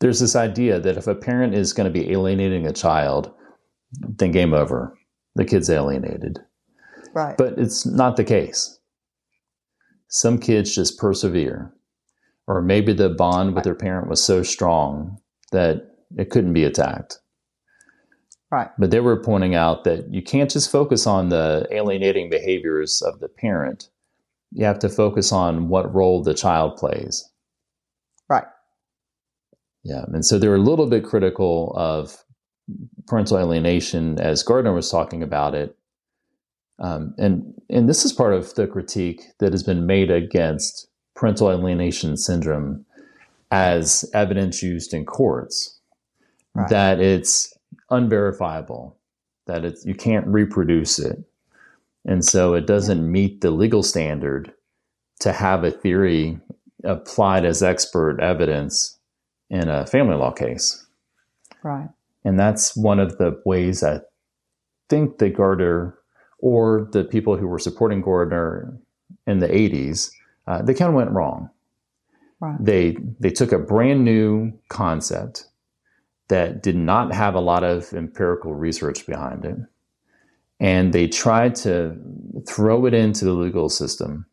there's 0.00 0.20
this 0.20 0.36
idea 0.36 0.78
that 0.78 0.96
if 0.96 1.06
a 1.06 1.14
parent 1.14 1.54
is 1.54 1.72
going 1.72 1.92
to 1.92 2.00
be 2.00 2.12
alienating 2.12 2.66
a 2.66 2.72
child, 2.72 3.32
then 3.92 4.30
game 4.30 4.52
over. 4.52 4.97
The 5.34 5.44
kid's 5.44 5.70
alienated. 5.70 6.38
Right. 7.14 7.36
But 7.36 7.58
it's 7.58 7.86
not 7.86 8.16
the 8.16 8.24
case. 8.24 8.78
Some 10.08 10.38
kids 10.38 10.74
just 10.74 10.98
persevere. 10.98 11.72
Or 12.46 12.62
maybe 12.62 12.92
the 12.92 13.10
bond 13.10 13.54
with 13.54 13.64
their 13.64 13.74
parent 13.74 14.08
was 14.08 14.24
so 14.24 14.42
strong 14.42 15.18
that 15.52 15.94
it 16.16 16.30
couldn't 16.30 16.54
be 16.54 16.64
attacked. 16.64 17.18
Right. 18.50 18.70
But 18.78 18.90
they 18.90 19.00
were 19.00 19.22
pointing 19.22 19.54
out 19.54 19.84
that 19.84 20.12
you 20.12 20.22
can't 20.22 20.50
just 20.50 20.72
focus 20.72 21.06
on 21.06 21.28
the 21.28 21.68
alienating 21.70 22.30
behaviors 22.30 23.02
of 23.02 23.20
the 23.20 23.28
parent. 23.28 23.90
You 24.52 24.64
have 24.64 24.78
to 24.78 24.88
focus 24.88 25.30
on 25.30 25.68
what 25.68 25.94
role 25.94 26.22
the 26.22 26.32
child 26.32 26.78
plays. 26.78 27.28
Right. 28.30 28.46
Yeah. 29.84 30.04
And 30.12 30.24
so 30.24 30.38
they 30.38 30.48
were 30.48 30.54
a 30.54 30.58
little 30.60 30.86
bit 30.86 31.04
critical 31.04 31.74
of 31.76 32.24
parental 33.06 33.38
alienation 33.38 34.20
as 34.20 34.42
Gardner 34.42 34.72
was 34.72 34.90
talking 34.90 35.22
about 35.22 35.54
it. 35.54 35.76
Um, 36.78 37.14
and 37.18 37.60
and 37.68 37.88
this 37.88 38.04
is 38.04 38.12
part 38.12 38.34
of 38.34 38.54
the 38.54 38.66
critique 38.66 39.22
that 39.38 39.52
has 39.52 39.62
been 39.62 39.86
made 39.86 40.10
against 40.10 40.88
parental 41.14 41.50
alienation 41.50 42.16
syndrome 42.16 42.84
as 43.50 44.08
evidence 44.14 44.62
used 44.62 44.94
in 44.94 45.04
courts. 45.04 45.78
Right. 46.54 46.68
That 46.68 47.00
it's 47.00 47.52
unverifiable, 47.90 48.96
that 49.46 49.64
it's 49.64 49.84
you 49.84 49.94
can't 49.94 50.26
reproduce 50.26 50.98
it, 50.98 51.18
and 52.04 52.24
so 52.24 52.54
it 52.54 52.66
doesn't 52.66 53.10
meet 53.10 53.40
the 53.40 53.50
legal 53.50 53.82
standard 53.82 54.52
to 55.20 55.32
have 55.32 55.64
a 55.64 55.70
theory 55.70 56.38
applied 56.84 57.44
as 57.44 57.62
expert 57.62 58.20
evidence 58.20 58.98
in 59.50 59.68
a 59.68 59.86
family 59.86 60.14
law 60.14 60.30
case. 60.30 60.86
Right. 61.62 61.88
And 62.24 62.38
that's 62.38 62.76
one 62.76 62.98
of 62.98 63.18
the 63.18 63.40
ways 63.44 63.82
I 63.82 64.00
think 64.88 65.18
that 65.18 65.36
Gardner 65.36 65.98
or 66.38 66.88
the 66.92 67.04
people 67.04 67.36
who 67.36 67.46
were 67.46 67.58
supporting 67.58 68.00
Gardner 68.02 68.76
in 69.26 69.38
the 69.38 69.48
80s, 69.48 70.10
uh, 70.46 70.62
they 70.62 70.74
kind 70.74 70.88
of 70.88 70.94
went 70.94 71.10
wrong. 71.10 71.50
Right. 72.40 72.56
They, 72.60 72.96
they 73.18 73.30
took 73.30 73.52
a 73.52 73.58
brand 73.58 74.04
new 74.04 74.52
concept 74.68 75.46
that 76.28 76.62
did 76.62 76.76
not 76.76 77.12
have 77.12 77.34
a 77.34 77.40
lot 77.40 77.64
of 77.64 77.92
empirical 77.92 78.54
research 78.54 79.06
behind 79.06 79.44
it. 79.44 79.56
And 80.60 80.92
they 80.92 81.08
tried 81.08 81.54
to 81.56 81.96
throw 82.46 82.86
it 82.86 82.94
into 82.94 83.24
the 83.24 83.32
legal 83.32 83.68
system 83.68 84.26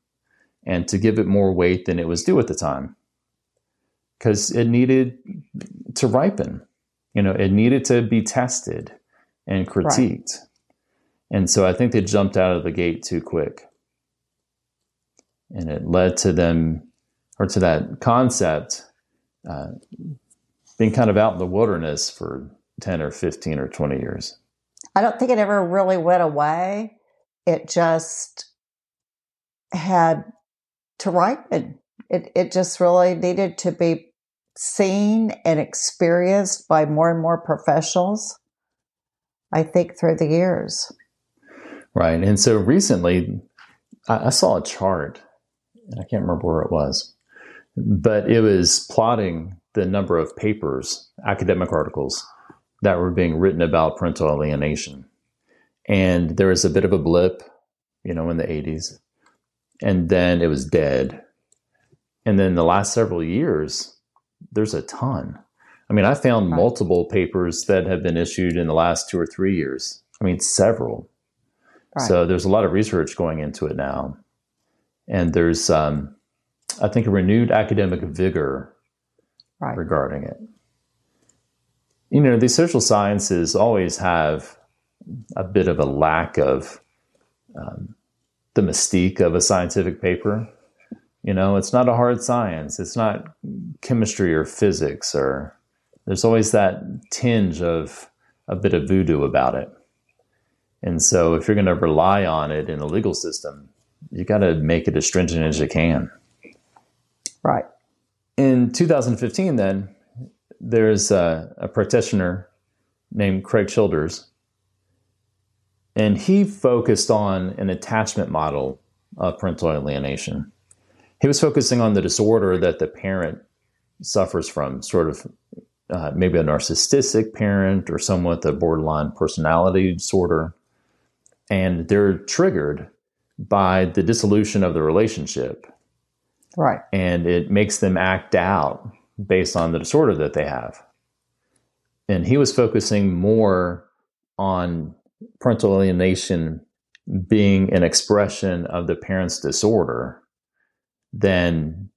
and 0.66 0.88
to 0.88 0.98
give 0.98 1.20
it 1.20 1.28
more 1.28 1.54
weight 1.54 1.86
than 1.86 2.00
it 2.00 2.08
was 2.08 2.24
due 2.24 2.40
at 2.40 2.48
the 2.48 2.56
time 2.56 2.96
because 4.18 4.52
it 4.52 4.66
needed 4.66 5.18
to 5.96 6.08
ripen. 6.08 6.62
You 7.16 7.24
know, 7.24 7.32
it 7.32 7.52
needed 7.52 7.86
to 7.86 8.02
be 8.02 8.22
tested 8.22 8.92
and 9.48 9.68
critiqued. 9.68 10.38
Right. 10.38 10.48
And 11.32 11.50
so 11.50 11.66
I 11.66 11.74
think 11.74 11.92
they 11.92 12.02
jumped 12.02 12.38
out 12.38 12.56
of 12.56 12.64
the 12.64 12.72
gate 12.72 13.04
too 13.04 13.22
quick. 13.22 13.68
And 15.50 15.70
it 15.70 15.88
led 15.88 16.18
to 16.18 16.34
them, 16.34 16.90
or 17.40 17.46
to 17.48 17.60
that 17.60 18.00
concept, 18.02 18.84
uh, 19.50 19.68
being 20.78 20.92
kind 20.92 21.10
of 21.10 21.18
out 21.18 21.34
in 21.34 21.40
the 21.40 21.46
wilderness 21.46 22.10
for 22.10 22.52
10 22.82 23.02
or 23.02 23.12
15 23.12 23.60
or 23.60 23.68
20 23.68 23.96
years. 23.98 24.38
I 24.96 25.02
don't 25.02 25.18
think 25.18 25.32
it 25.32 25.38
ever 25.38 25.66
really 25.66 25.98
went 25.98 26.22
away. 26.22 26.98
It 27.46 27.70
just 27.70 28.46
had 29.72 30.26
to 31.00 31.12
ripen. 31.12 31.80
It, 32.10 32.32
it 32.36 32.52
just 32.52 32.80
really 32.80 33.16
needed 33.16 33.58
to 33.60 33.72
be 33.72 34.12
seen 34.58 35.32
and 35.44 35.60
experienced 35.60 36.68
by 36.68 36.86
more 36.86 37.12
and 37.12 37.22
more 37.22 37.38
professionals, 37.38 38.40
I 39.54 39.64
think, 39.64 39.98
through 40.00 40.18
the 40.18 40.28
years. 40.28 40.92
Right. 41.94 42.22
And 42.22 42.40
so 42.40 42.58
recently, 42.58 43.42
I, 44.08 44.30
saw 44.30 44.58
a 44.58 44.64
chart, 44.64 45.22
and 45.90 46.00
I 46.00 46.04
can't 46.10 46.22
remember 46.24 46.48
where 46.48 46.62
it 46.62 46.72
was, 46.72 47.14
but 47.76 48.30
it 48.30 48.42
was 48.42 48.88
plotting 48.92 49.56
the 49.74 49.86
number 49.86 50.18
of 50.18 50.36
papers, 50.36 51.10
academic 51.26 51.72
articles 51.72 52.26
that 52.82 52.98
were 52.98 53.12
being 53.12 53.38
written 53.38 53.62
about 53.62 53.98
parental 53.98 54.30
alienation. 54.30 55.06
And 55.88 56.38
there 56.38 56.48
was 56.48 56.66
a 56.66 56.70
bit 56.70 56.86
of 56.86 56.94
a 56.94 56.98
blip, 56.98 57.44
you 58.04 58.14
know, 58.14 58.30
in 58.30 58.38
the 58.38 58.44
80s. 58.44 59.00
And 59.82 60.10
then 60.10 60.42
it 60.42 60.48
was 60.48 60.66
dead. 60.66 61.22
And 62.26 62.40
then 62.40 62.56
the 62.56 62.64
last 62.64 62.94
several 62.94 63.24
years, 63.24 63.95
there's 64.52 64.74
a 64.74 64.82
ton. 64.82 65.40
I 65.90 65.94
mean, 65.94 66.06
I 66.06 66.16
found 66.16 66.50
multiple 66.50 67.06
papers 67.06 67.66
that 67.66 67.86
have 67.86 68.02
been 68.02 68.18
issued 68.18 68.58
in 68.58 68.68
the 68.68 68.74
last 68.74 69.10
two 69.10 69.20
or 69.20 69.28
three 69.28 69.56
years. 69.56 70.02
I 70.20 70.26
mean, 70.26 70.40
several. 70.40 71.10
Right. 71.96 72.08
So 72.08 72.26
there's 72.26 72.46
a 72.46 72.50
lot 72.50 72.66
of 72.66 72.72
research 72.72 73.16
going 73.16 73.40
into 73.40 73.68
it 73.68 73.76
now. 73.76 74.18
And 75.08 75.34
there's, 75.34 75.70
um, 75.70 76.16
I 76.82 76.88
think, 76.88 77.06
a 77.06 77.12
renewed 77.12 77.52
academic 77.52 78.02
vigor 78.02 78.74
right. 79.60 79.78
regarding 79.78 80.24
it. 80.24 80.38
You 82.10 82.22
know, 82.22 82.38
the 82.38 82.50
social 82.50 82.82
sciences 82.82 83.56
always 83.56 83.98
have 83.98 84.58
a 85.36 85.44
bit 85.44 85.68
of 85.68 85.80
a 85.80 85.86
lack 85.86 86.38
of 86.38 86.82
um, 87.60 87.96
the 88.56 88.62
mystique 88.62 89.20
of 89.20 89.36
a 89.36 89.42
scientific 89.42 90.02
paper. 90.02 90.50
You 91.24 91.34
know, 91.34 91.58
it's 91.58 91.74
not 91.74 91.90
a 91.90 91.96
hard 91.96 92.22
science. 92.22 92.80
It's 92.80 92.96
not 92.96 93.36
chemistry 93.86 94.34
or 94.34 94.44
physics 94.44 95.14
or 95.14 95.56
there's 96.06 96.26
always 96.26 96.52
that 96.52 96.82
tinge 97.12 97.62
of 97.62 98.10
a 98.48 98.56
bit 98.56 98.74
of 98.74 98.88
voodoo 98.88 99.24
about 99.24 99.56
it. 99.56 99.70
And 100.84 101.02
so 101.02 101.36
if 101.36 101.48
you're 101.48 101.56
going 101.56 101.66
to 101.66 101.76
rely 101.76 102.26
on 102.26 102.52
it 102.52 102.70
in 102.70 102.80
the 102.80 102.88
legal 102.88 103.14
system, 103.14 103.70
you 104.12 104.24
got 104.24 104.40
to 104.40 104.56
make 104.56 104.88
it 104.88 104.98
as 104.98 105.06
stringent 105.06 105.44
as 105.44 105.60
you 105.60 105.68
can. 105.68 106.12
Right. 107.44 107.66
In 108.38 108.72
2015, 108.72 109.56
then, 109.56 109.90
there's 110.60 111.12
a, 111.12 111.54
a 111.58 111.68
practitioner 111.68 112.50
named 113.12 113.44
Craig 113.44 113.68
Childress, 113.68 114.28
and 115.96 116.18
he 116.18 116.44
focused 116.44 117.10
on 117.10 117.52
an 117.58 117.70
attachment 117.70 118.30
model 118.30 118.80
of 119.18 119.38
parental 119.38 119.72
alienation 119.72 120.52
he 121.22 121.28
was 121.28 121.40
focusing 121.40 121.82
on 121.82 121.94
the 121.94 122.02
disorder 122.02 122.58
that 122.58 122.80
the 122.80 122.88
parent 122.88 123.42
suffers 124.02 124.48
from, 124.48 124.82
sort 124.82 125.10
of 125.10 125.28
uh, 125.90 126.12
maybe 126.16 126.38
a 126.38 126.44
narcissistic 126.44 127.34
parent 127.34 127.90
or 127.90 128.00
someone 128.00 128.36
with 128.36 128.46
a 128.46 128.54
borderline 128.54 129.12
personality 129.12 129.94
disorder. 129.94 130.56
And 131.50 131.88
they're 131.88 132.18
triggered 132.18 132.90
by 133.38 133.86
the 133.86 134.04
dissolution 134.04 134.64
of 134.64 134.74
the 134.74 134.82
relationship. 134.82 135.68
Right. 136.58 136.80
And 136.94 137.28
it 137.28 137.52
makes 137.52 137.80
them 137.80 137.98
act 137.98 138.34
out 138.34 138.90
based 139.24 139.56
on 139.56 139.72
the 139.72 139.80
disorder 139.80 140.16
that 140.16 140.34
they 140.34 140.46
have. 140.46 140.82
And 142.08 142.26
he 142.26 142.38
was 142.38 142.54
focusing 142.54 143.14
more 143.14 143.86
on 144.38 144.96
parental 145.40 145.76
alienation 145.76 146.62
being 147.28 147.72
an 147.74 147.84
expression 147.84 148.66
of 148.68 148.88
the 148.88 148.96
parent's 148.96 149.40
disorder 149.40 150.22
than 151.14 151.90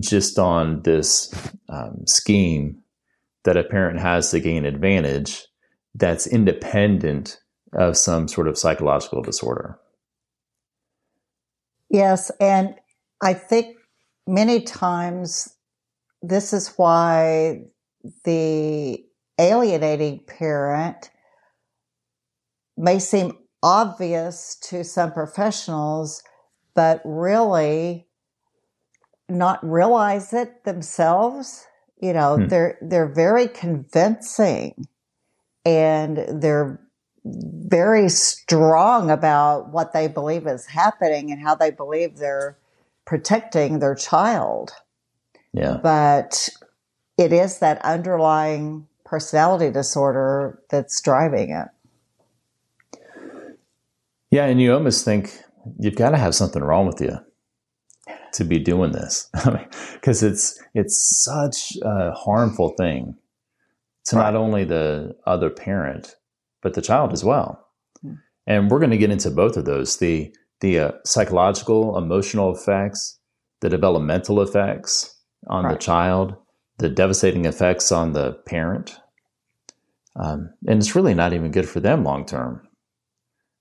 just 0.00 0.38
on 0.38 0.82
this 0.82 1.32
um, 1.68 2.06
scheme 2.06 2.80
that 3.44 3.56
a 3.56 3.64
parent 3.64 4.00
has 4.00 4.30
to 4.30 4.40
gain 4.40 4.64
advantage 4.64 5.46
that's 5.94 6.26
independent 6.26 7.38
of 7.72 7.96
some 7.96 8.28
sort 8.28 8.48
of 8.48 8.58
psychological 8.58 9.22
disorder. 9.22 9.78
Yes. 11.90 12.30
And 12.40 12.74
I 13.20 13.34
think 13.34 13.76
many 14.26 14.62
times 14.62 15.54
this 16.22 16.52
is 16.52 16.74
why 16.76 17.62
the 18.24 19.04
alienating 19.38 20.20
parent 20.26 21.10
may 22.76 22.98
seem 22.98 23.36
obvious 23.62 24.56
to 24.62 24.84
some 24.84 25.12
professionals, 25.12 26.22
but 26.74 27.00
really 27.04 28.06
not 29.28 29.64
realize 29.64 30.32
it 30.32 30.64
themselves. 30.64 31.66
You 32.00 32.12
know, 32.12 32.36
hmm. 32.36 32.48
they're 32.48 32.78
they're 32.82 33.12
very 33.12 33.48
convincing 33.48 34.86
and 35.64 36.18
they're 36.28 36.80
very 37.24 38.08
strong 38.10 39.10
about 39.10 39.70
what 39.72 39.92
they 39.92 40.08
believe 40.08 40.46
is 40.46 40.66
happening 40.66 41.32
and 41.32 41.40
how 41.40 41.54
they 41.54 41.70
believe 41.70 42.16
they're 42.16 42.58
protecting 43.06 43.78
their 43.78 43.94
child. 43.94 44.72
Yeah. 45.52 45.78
But 45.82 46.50
it 47.16 47.32
is 47.32 47.60
that 47.60 47.82
underlying 47.84 48.86
personality 49.04 49.70
disorder 49.70 50.60
that's 50.68 51.00
driving 51.00 51.50
it. 51.50 51.68
Yeah, 54.30 54.46
and 54.46 54.60
you 54.60 54.74
almost 54.74 55.04
think 55.04 55.38
you've 55.78 55.94
got 55.94 56.10
to 56.10 56.18
have 56.18 56.34
something 56.34 56.62
wrong 56.62 56.86
with 56.86 57.00
you 57.00 57.18
to 58.34 58.44
be 58.44 58.58
doing 58.58 58.92
this 58.92 59.30
because 59.94 60.22
it's 60.22 60.60
it's 60.74 61.24
such 61.24 61.76
a 61.82 62.12
harmful 62.12 62.70
thing 62.76 63.16
to 64.06 64.16
right. 64.16 64.24
not 64.24 64.36
only 64.36 64.64
the 64.64 65.16
other 65.26 65.50
parent 65.50 66.16
but 66.64 66.74
the 66.74 66.82
child 66.82 67.12
as 67.12 67.22
well. 67.22 67.68
Mm. 68.04 68.18
And 68.46 68.70
we're 68.70 68.80
going 68.80 68.90
to 68.90 68.98
get 68.98 69.10
into 69.10 69.30
both 69.30 69.56
of 69.56 69.66
those 69.66 69.98
the 69.98 70.34
the 70.60 70.78
uh, 70.78 70.92
psychological, 71.04 71.96
emotional 71.98 72.54
effects, 72.54 73.18
the 73.60 73.68
developmental 73.68 74.40
effects 74.40 75.14
on 75.48 75.64
right. 75.64 75.72
the 75.72 75.78
child, 75.78 76.34
the 76.78 76.88
devastating 76.88 77.44
effects 77.44 77.92
on 77.92 78.12
the 78.12 78.32
parent. 78.46 78.96
Um, 80.16 80.54
and 80.66 80.78
it's 80.78 80.94
really 80.96 81.12
not 81.14 81.32
even 81.32 81.50
good 81.50 81.68
for 81.68 81.80
them 81.80 82.02
long 82.02 82.24
term. 82.24 82.66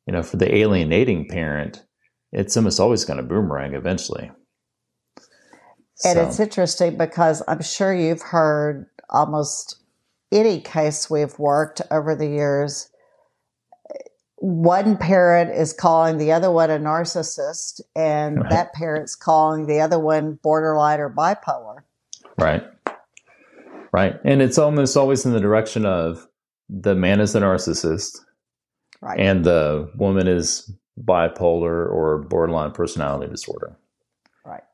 You 0.07 0.13
know, 0.13 0.23
for 0.23 0.37
the 0.37 0.53
alienating 0.55 1.27
parent, 1.27 1.83
it's 2.31 2.55
almost 2.57 2.79
always 2.79 3.05
going 3.05 3.17
to 3.17 3.23
boomerang 3.23 3.73
eventually. 3.73 4.31
And 6.05 6.17
so. 6.17 6.27
it's 6.27 6.39
interesting 6.39 6.97
because 6.97 7.41
I'm 7.47 7.61
sure 7.61 7.93
you've 7.93 8.21
heard 8.21 8.87
almost 9.09 9.77
any 10.31 10.59
case 10.59 11.09
we've 11.09 11.37
worked 11.37 11.81
over 11.91 12.15
the 12.15 12.27
years. 12.27 12.89
One 14.37 14.97
parent 14.97 15.51
is 15.51 15.71
calling 15.71 16.17
the 16.17 16.31
other 16.33 16.51
one 16.51 16.69
a 16.69 16.77
narcissist, 16.77 17.79
and 17.95 18.41
right. 18.41 18.49
that 18.49 18.73
parent's 18.73 19.15
calling 19.15 19.67
the 19.67 19.79
other 19.79 19.99
one 19.99 20.39
borderline 20.43 20.99
or 20.99 21.09
bipolar. 21.09 21.83
Right. 22.37 22.63
Right. 23.93 24.15
And 24.25 24.41
it's 24.41 24.57
almost 24.57 24.97
always 24.97 25.25
in 25.25 25.31
the 25.31 25.39
direction 25.39 25.85
of 25.85 26.27
the 26.67 26.95
man 26.95 27.21
is 27.21 27.33
the 27.33 27.39
narcissist. 27.39 28.17
Right. 29.01 29.19
And 29.19 29.45
the 29.45 29.89
woman 29.95 30.27
is 30.27 30.69
bipolar 30.99 31.89
or 31.89 32.25
borderline 32.29 32.71
personality 32.71 33.31
disorder. 33.31 33.77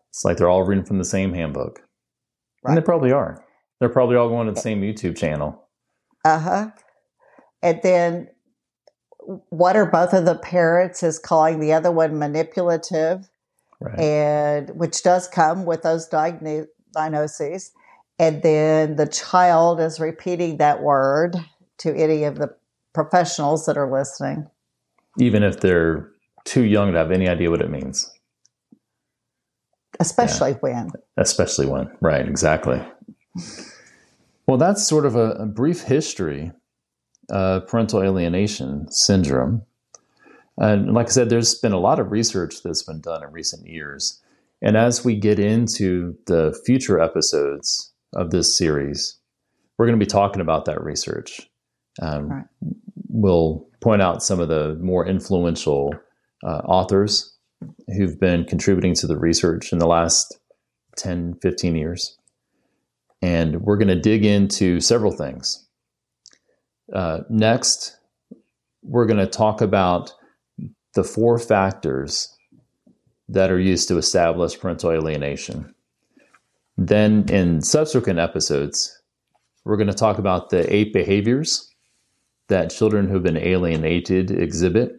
It's 0.10 0.26
like 0.26 0.38
they're 0.38 0.50
all 0.50 0.64
reading 0.64 0.86
from 0.86 0.98
the 0.98 1.06
same 1.06 1.34
handbook. 1.34 1.82
Right. 2.64 2.72
And 2.72 2.78
they 2.78 2.86
probably 2.86 3.12
are. 3.12 3.44
They're 3.80 3.90
probably 3.90 4.16
all 4.16 4.30
going 4.30 4.48
to 4.48 4.54
the 4.54 4.62
same 4.62 4.82
YouTube 4.82 5.18
channel. 5.18 5.68
Uh 6.26 6.40
huh. 6.40 6.68
And 7.62 7.80
then 7.84 8.30
what 9.50 9.76
are 9.76 9.86
both 9.86 10.14
of 10.14 10.26
the 10.26 10.36
parents 10.36 11.04
is 11.04 11.20
calling 11.20 11.60
the 11.60 11.74
other 11.74 11.92
one 11.92 12.18
manipulative, 12.18 13.30
right. 13.80 14.00
and 14.00 14.70
which 14.72 15.04
does 15.04 15.28
come 15.28 15.66
with 15.66 15.84
those 15.84 16.08
diagnoses. 16.08 17.72
And 18.18 18.42
then 18.42 18.96
the 18.98 19.08
child 19.08 19.80
is 19.80 20.00
repeating 20.00 20.58
that 20.58 20.82
word 20.82 21.38
to 21.80 21.96
any 21.96 22.24
of 22.24 22.38
the 22.38 22.54
professionals 22.94 23.66
that 23.66 23.78
are 23.78 23.90
listening. 23.90 24.48
Even 25.20 25.44
if 25.44 25.62
they're 25.62 26.10
too 26.44 26.64
young 26.64 26.92
to 26.92 26.98
have 26.98 27.12
any 27.12 27.30
idea 27.30 27.50
what 27.50 27.62
it 27.62 27.70
means. 27.70 28.12
Especially 30.00 30.52
yeah. 30.52 30.58
when. 30.60 30.92
Especially 31.18 31.66
when. 31.66 31.92
Right, 32.02 32.28
exactly. 32.28 32.82
Well, 34.48 34.58
that's 34.58 34.88
sort 34.88 35.06
of 35.06 35.16
a, 35.16 35.32
a 35.32 35.46
brief 35.46 35.82
history 35.82 36.52
of 37.30 37.68
parental 37.68 38.02
alienation 38.02 38.92
syndrome. 38.92 39.64
And 40.58 40.94
like 40.94 41.08
I 41.08 41.12
said, 41.12 41.30
there's 41.30 41.56
been 41.56 41.72
a 41.72 41.80
lot 41.80 42.00
of 42.00 42.12
research 42.12 42.64
that's 42.64 42.84
been 42.84 43.02
done 43.02 43.24
in 43.24 43.32
recent 43.32 43.68
years. 43.68 44.22
And 44.62 44.76
as 44.76 45.06
we 45.06 45.16
get 45.16 45.40
into 45.40 46.16
the 46.28 46.60
future 46.66 47.00
episodes 47.00 47.94
of 48.14 48.32
this 48.32 48.58
series, 48.58 49.18
we're 49.78 49.86
going 49.86 50.00
to 50.00 50.06
be 50.06 50.10
talking 50.10 50.42
about 50.42 50.66
that 50.66 50.84
research. 50.84 51.42
Um, 52.02 52.30
right. 52.30 52.46
We'll 53.08 53.68
point 53.82 54.02
out 54.02 54.22
some 54.22 54.40
of 54.40 54.50
the 54.50 54.76
more 54.82 55.06
influential 55.06 55.94
uh, 56.44 56.62
authors 56.66 57.38
who've 57.96 58.20
been 58.20 58.46
contributing 58.46 58.94
to 58.96 59.08
the 59.08 59.18
research 59.18 59.72
in 59.72 59.80
the 59.80 59.88
last 59.88 60.40
10, 60.98 61.36
15 61.42 61.76
years. 61.76 62.18
And 63.22 63.62
we're 63.62 63.78
going 63.78 63.90
to 63.90 64.00
dig 64.00 64.26
into 64.26 64.80
several 64.80 65.12
things. 65.12 65.68
Uh, 66.94 67.20
next, 67.30 67.98
we're 68.82 69.06
going 69.06 69.20
to 69.20 69.28
talk 69.28 69.62
about 69.62 70.14
the 70.94 71.04
four 71.04 71.38
factors 71.38 72.36
that 73.28 73.52
are 73.52 73.60
used 73.60 73.88
to 73.90 73.98
establish 73.98 74.60
parental 74.60 74.92
alienation. 74.92 75.74
Then, 76.78 77.26
in 77.30 77.62
subsequent 77.62 78.20
episodes, 78.20 79.00
we're 79.66 79.78
going 79.78 79.88
to 79.88 79.94
talk 79.94 80.18
about 80.18 80.50
the 80.50 80.74
eight 80.74 80.94
behaviors 80.94 81.70
that 82.48 82.72
children 82.72 83.08
who've 83.08 83.22
been 83.22 83.38
alienated 83.38 84.32
exhibit. 84.32 84.94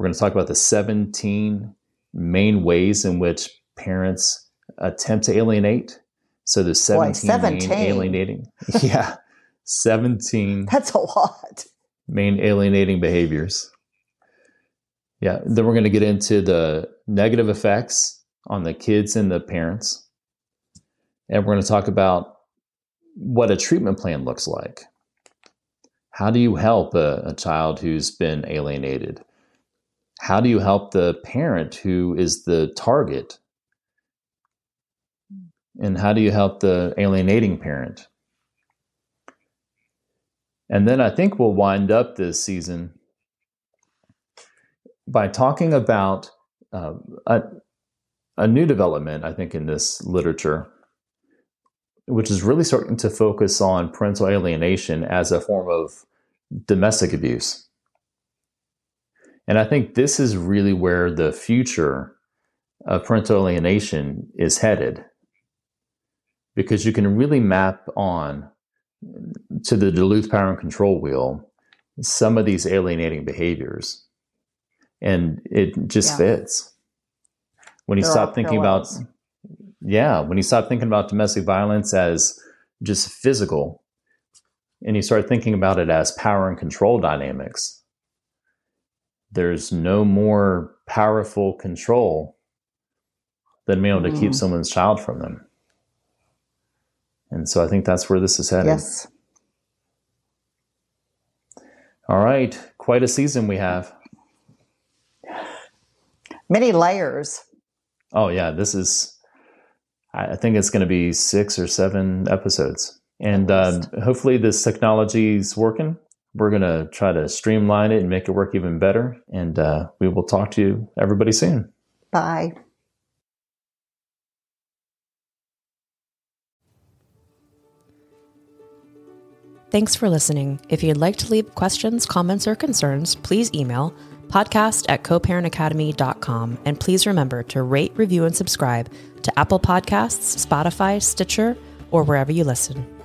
We're 0.00 0.04
going 0.04 0.14
to 0.14 0.20
talk 0.20 0.32
about 0.32 0.46
the 0.46 0.54
17 0.54 1.74
main 2.14 2.62
ways 2.62 3.04
in 3.04 3.18
which 3.18 3.50
parents 3.76 4.48
attempt 4.78 5.26
to 5.26 5.36
alienate. 5.36 6.00
So 6.44 6.62
there's 6.62 6.80
17, 6.80 7.10
Boy, 7.10 7.12
17. 7.12 7.68
main 7.68 7.78
alienating. 7.78 8.46
yeah. 8.80 9.16
17. 9.64 10.68
That's 10.72 10.92
a 10.92 11.00
lot. 11.00 11.66
Main 12.08 12.40
alienating 12.40 12.98
behaviors. 12.98 13.70
Yeah. 15.20 15.40
Then 15.44 15.66
we're 15.66 15.74
going 15.74 15.84
to 15.84 15.90
get 15.90 16.02
into 16.02 16.40
the 16.40 16.88
negative 17.06 17.50
effects 17.50 18.24
on 18.46 18.62
the 18.62 18.72
kids 18.72 19.16
and 19.16 19.30
the 19.30 19.38
parents. 19.38 20.08
And 21.28 21.44
we're 21.44 21.52
going 21.52 21.62
to 21.62 21.68
talk 21.68 21.88
about 21.88 22.38
what 23.16 23.50
a 23.50 23.56
treatment 23.58 23.98
plan 23.98 24.24
looks 24.24 24.48
like. 24.48 24.80
How 26.12 26.30
do 26.30 26.40
you 26.40 26.56
help 26.56 26.94
a, 26.94 27.22
a 27.26 27.34
child 27.34 27.80
who's 27.80 28.10
been 28.10 28.46
alienated? 28.48 29.22
How 30.20 30.40
do 30.40 30.48
you 30.48 30.58
help 30.58 30.92
the 30.92 31.14
parent 31.24 31.74
who 31.76 32.14
is 32.16 32.44
the 32.44 32.72
target? 32.76 33.38
And 35.80 35.98
how 35.98 36.12
do 36.12 36.20
you 36.20 36.30
help 36.30 36.60
the 36.60 36.94
alienating 36.98 37.58
parent? 37.58 38.06
And 40.68 40.86
then 40.86 41.00
I 41.00 41.10
think 41.10 41.38
we'll 41.38 41.54
wind 41.54 41.90
up 41.90 42.16
this 42.16 42.42
season 42.42 42.92
by 45.08 45.26
talking 45.26 45.72
about 45.72 46.30
uh, 46.72 46.94
a, 47.26 47.42
a 48.36 48.46
new 48.46 48.66
development, 48.66 49.24
I 49.24 49.32
think, 49.32 49.54
in 49.54 49.66
this 49.66 50.04
literature 50.04 50.70
which 52.10 52.30
is 52.30 52.42
really 52.42 52.64
starting 52.64 52.96
to 52.96 53.08
focus 53.08 53.60
on 53.60 53.90
parental 53.90 54.28
alienation 54.28 55.04
as 55.04 55.30
a 55.30 55.40
form 55.40 55.68
of 55.70 56.04
domestic 56.66 57.12
abuse. 57.12 57.68
And 59.50 59.58
I 59.58 59.64
think 59.64 59.96
this 59.96 60.20
is 60.20 60.36
really 60.36 60.72
where 60.72 61.10
the 61.10 61.32
future 61.32 62.14
of 62.86 63.02
parental 63.02 63.48
alienation 63.48 64.28
is 64.36 64.58
headed. 64.58 65.04
Because 66.54 66.86
you 66.86 66.92
can 66.92 67.16
really 67.16 67.40
map 67.40 67.88
on 67.96 68.48
to 69.64 69.76
the 69.76 69.90
Duluth 69.90 70.30
Power 70.30 70.50
and 70.50 70.60
Control 70.60 71.00
Wheel 71.00 71.50
some 72.00 72.38
of 72.38 72.46
these 72.46 72.64
alienating 72.64 73.24
behaviors. 73.24 74.06
And 75.02 75.40
it 75.46 75.74
just 75.88 76.12
yeah. 76.12 76.36
fits. 76.36 76.72
When 77.86 77.98
you 77.98 78.04
They're 78.04 78.12
stop 78.12 78.36
thinking 78.36 78.58
about 78.58 78.86
yeah, 79.82 80.20
when 80.20 80.38
you 80.38 80.44
stop 80.44 80.68
thinking 80.68 80.86
about 80.86 81.08
domestic 81.08 81.42
violence 81.42 81.92
as 81.92 82.38
just 82.84 83.10
physical 83.10 83.82
and 84.86 84.94
you 84.94 85.02
start 85.02 85.28
thinking 85.28 85.54
about 85.54 85.80
it 85.80 85.90
as 85.90 86.12
power 86.12 86.48
and 86.48 86.56
control 86.56 87.00
dynamics, 87.00 87.79
there's 89.32 89.72
no 89.72 90.04
more 90.04 90.74
powerful 90.86 91.54
control 91.54 92.36
than 93.66 93.82
being 93.82 93.94
able 93.94 94.08
to 94.08 94.14
mm. 94.14 94.20
keep 94.20 94.34
someone's 94.34 94.70
child 94.70 95.00
from 95.00 95.20
them. 95.20 95.46
And 97.30 97.48
so 97.48 97.64
I 97.64 97.68
think 97.68 97.84
that's 97.84 98.10
where 98.10 98.18
this 98.18 98.40
is 98.40 98.50
headed. 98.50 98.66
Yes. 98.66 99.06
All 102.08 102.18
right. 102.18 102.58
Quite 102.78 103.04
a 103.04 103.08
season 103.08 103.46
we 103.46 103.56
have. 103.56 103.94
Many 106.48 106.72
layers. 106.72 107.44
Oh, 108.12 108.28
yeah. 108.28 108.50
This 108.50 108.74
is 108.74 109.20
I 110.12 110.36
think 110.36 110.56
it's 110.56 110.70
going 110.70 110.80
to 110.80 110.86
be 110.86 111.12
six 111.12 111.58
or 111.58 111.66
seven 111.66 112.28
episodes. 112.28 113.00
And 113.20 113.50
um, 113.50 113.82
hopefully, 114.02 114.38
this 114.38 114.62
technology 114.64 115.36
is 115.36 115.56
working. 115.56 115.96
We're 116.34 116.50
going 116.50 116.62
to 116.62 116.88
try 116.92 117.12
to 117.12 117.28
streamline 117.28 117.92
it 117.92 118.00
and 118.00 118.08
make 118.08 118.28
it 118.28 118.32
work 118.32 118.54
even 118.54 118.78
better. 118.78 119.16
And 119.32 119.58
uh, 119.58 119.88
we 119.98 120.08
will 120.08 120.22
talk 120.22 120.52
to 120.52 120.60
you, 120.60 120.88
everybody, 121.00 121.32
soon. 121.32 121.72
Bye. 122.12 122.52
Thanks 129.70 129.94
for 129.94 130.08
listening. 130.08 130.60
If 130.68 130.82
you'd 130.82 130.96
like 130.96 131.16
to 131.16 131.30
leave 131.30 131.54
questions, 131.54 132.04
comments, 132.04 132.48
or 132.48 132.56
concerns, 132.56 133.14
please 133.14 133.52
email 133.54 133.94
podcast 134.30 134.86
at 134.88 135.02
coparentacademy.com. 135.02 136.58
And 136.64 136.78
please 136.78 137.06
remember 137.06 137.42
to 137.44 137.62
rate, 137.62 137.92
review, 137.96 138.24
and 138.24 138.34
subscribe 138.34 138.90
to 139.22 139.38
Apple 139.38 139.60
Podcasts, 139.60 140.44
Spotify, 140.44 141.02
Stitcher, 141.02 141.56
or 141.90 142.04
wherever 142.04 142.32
you 142.32 142.44
listen. 142.44 142.99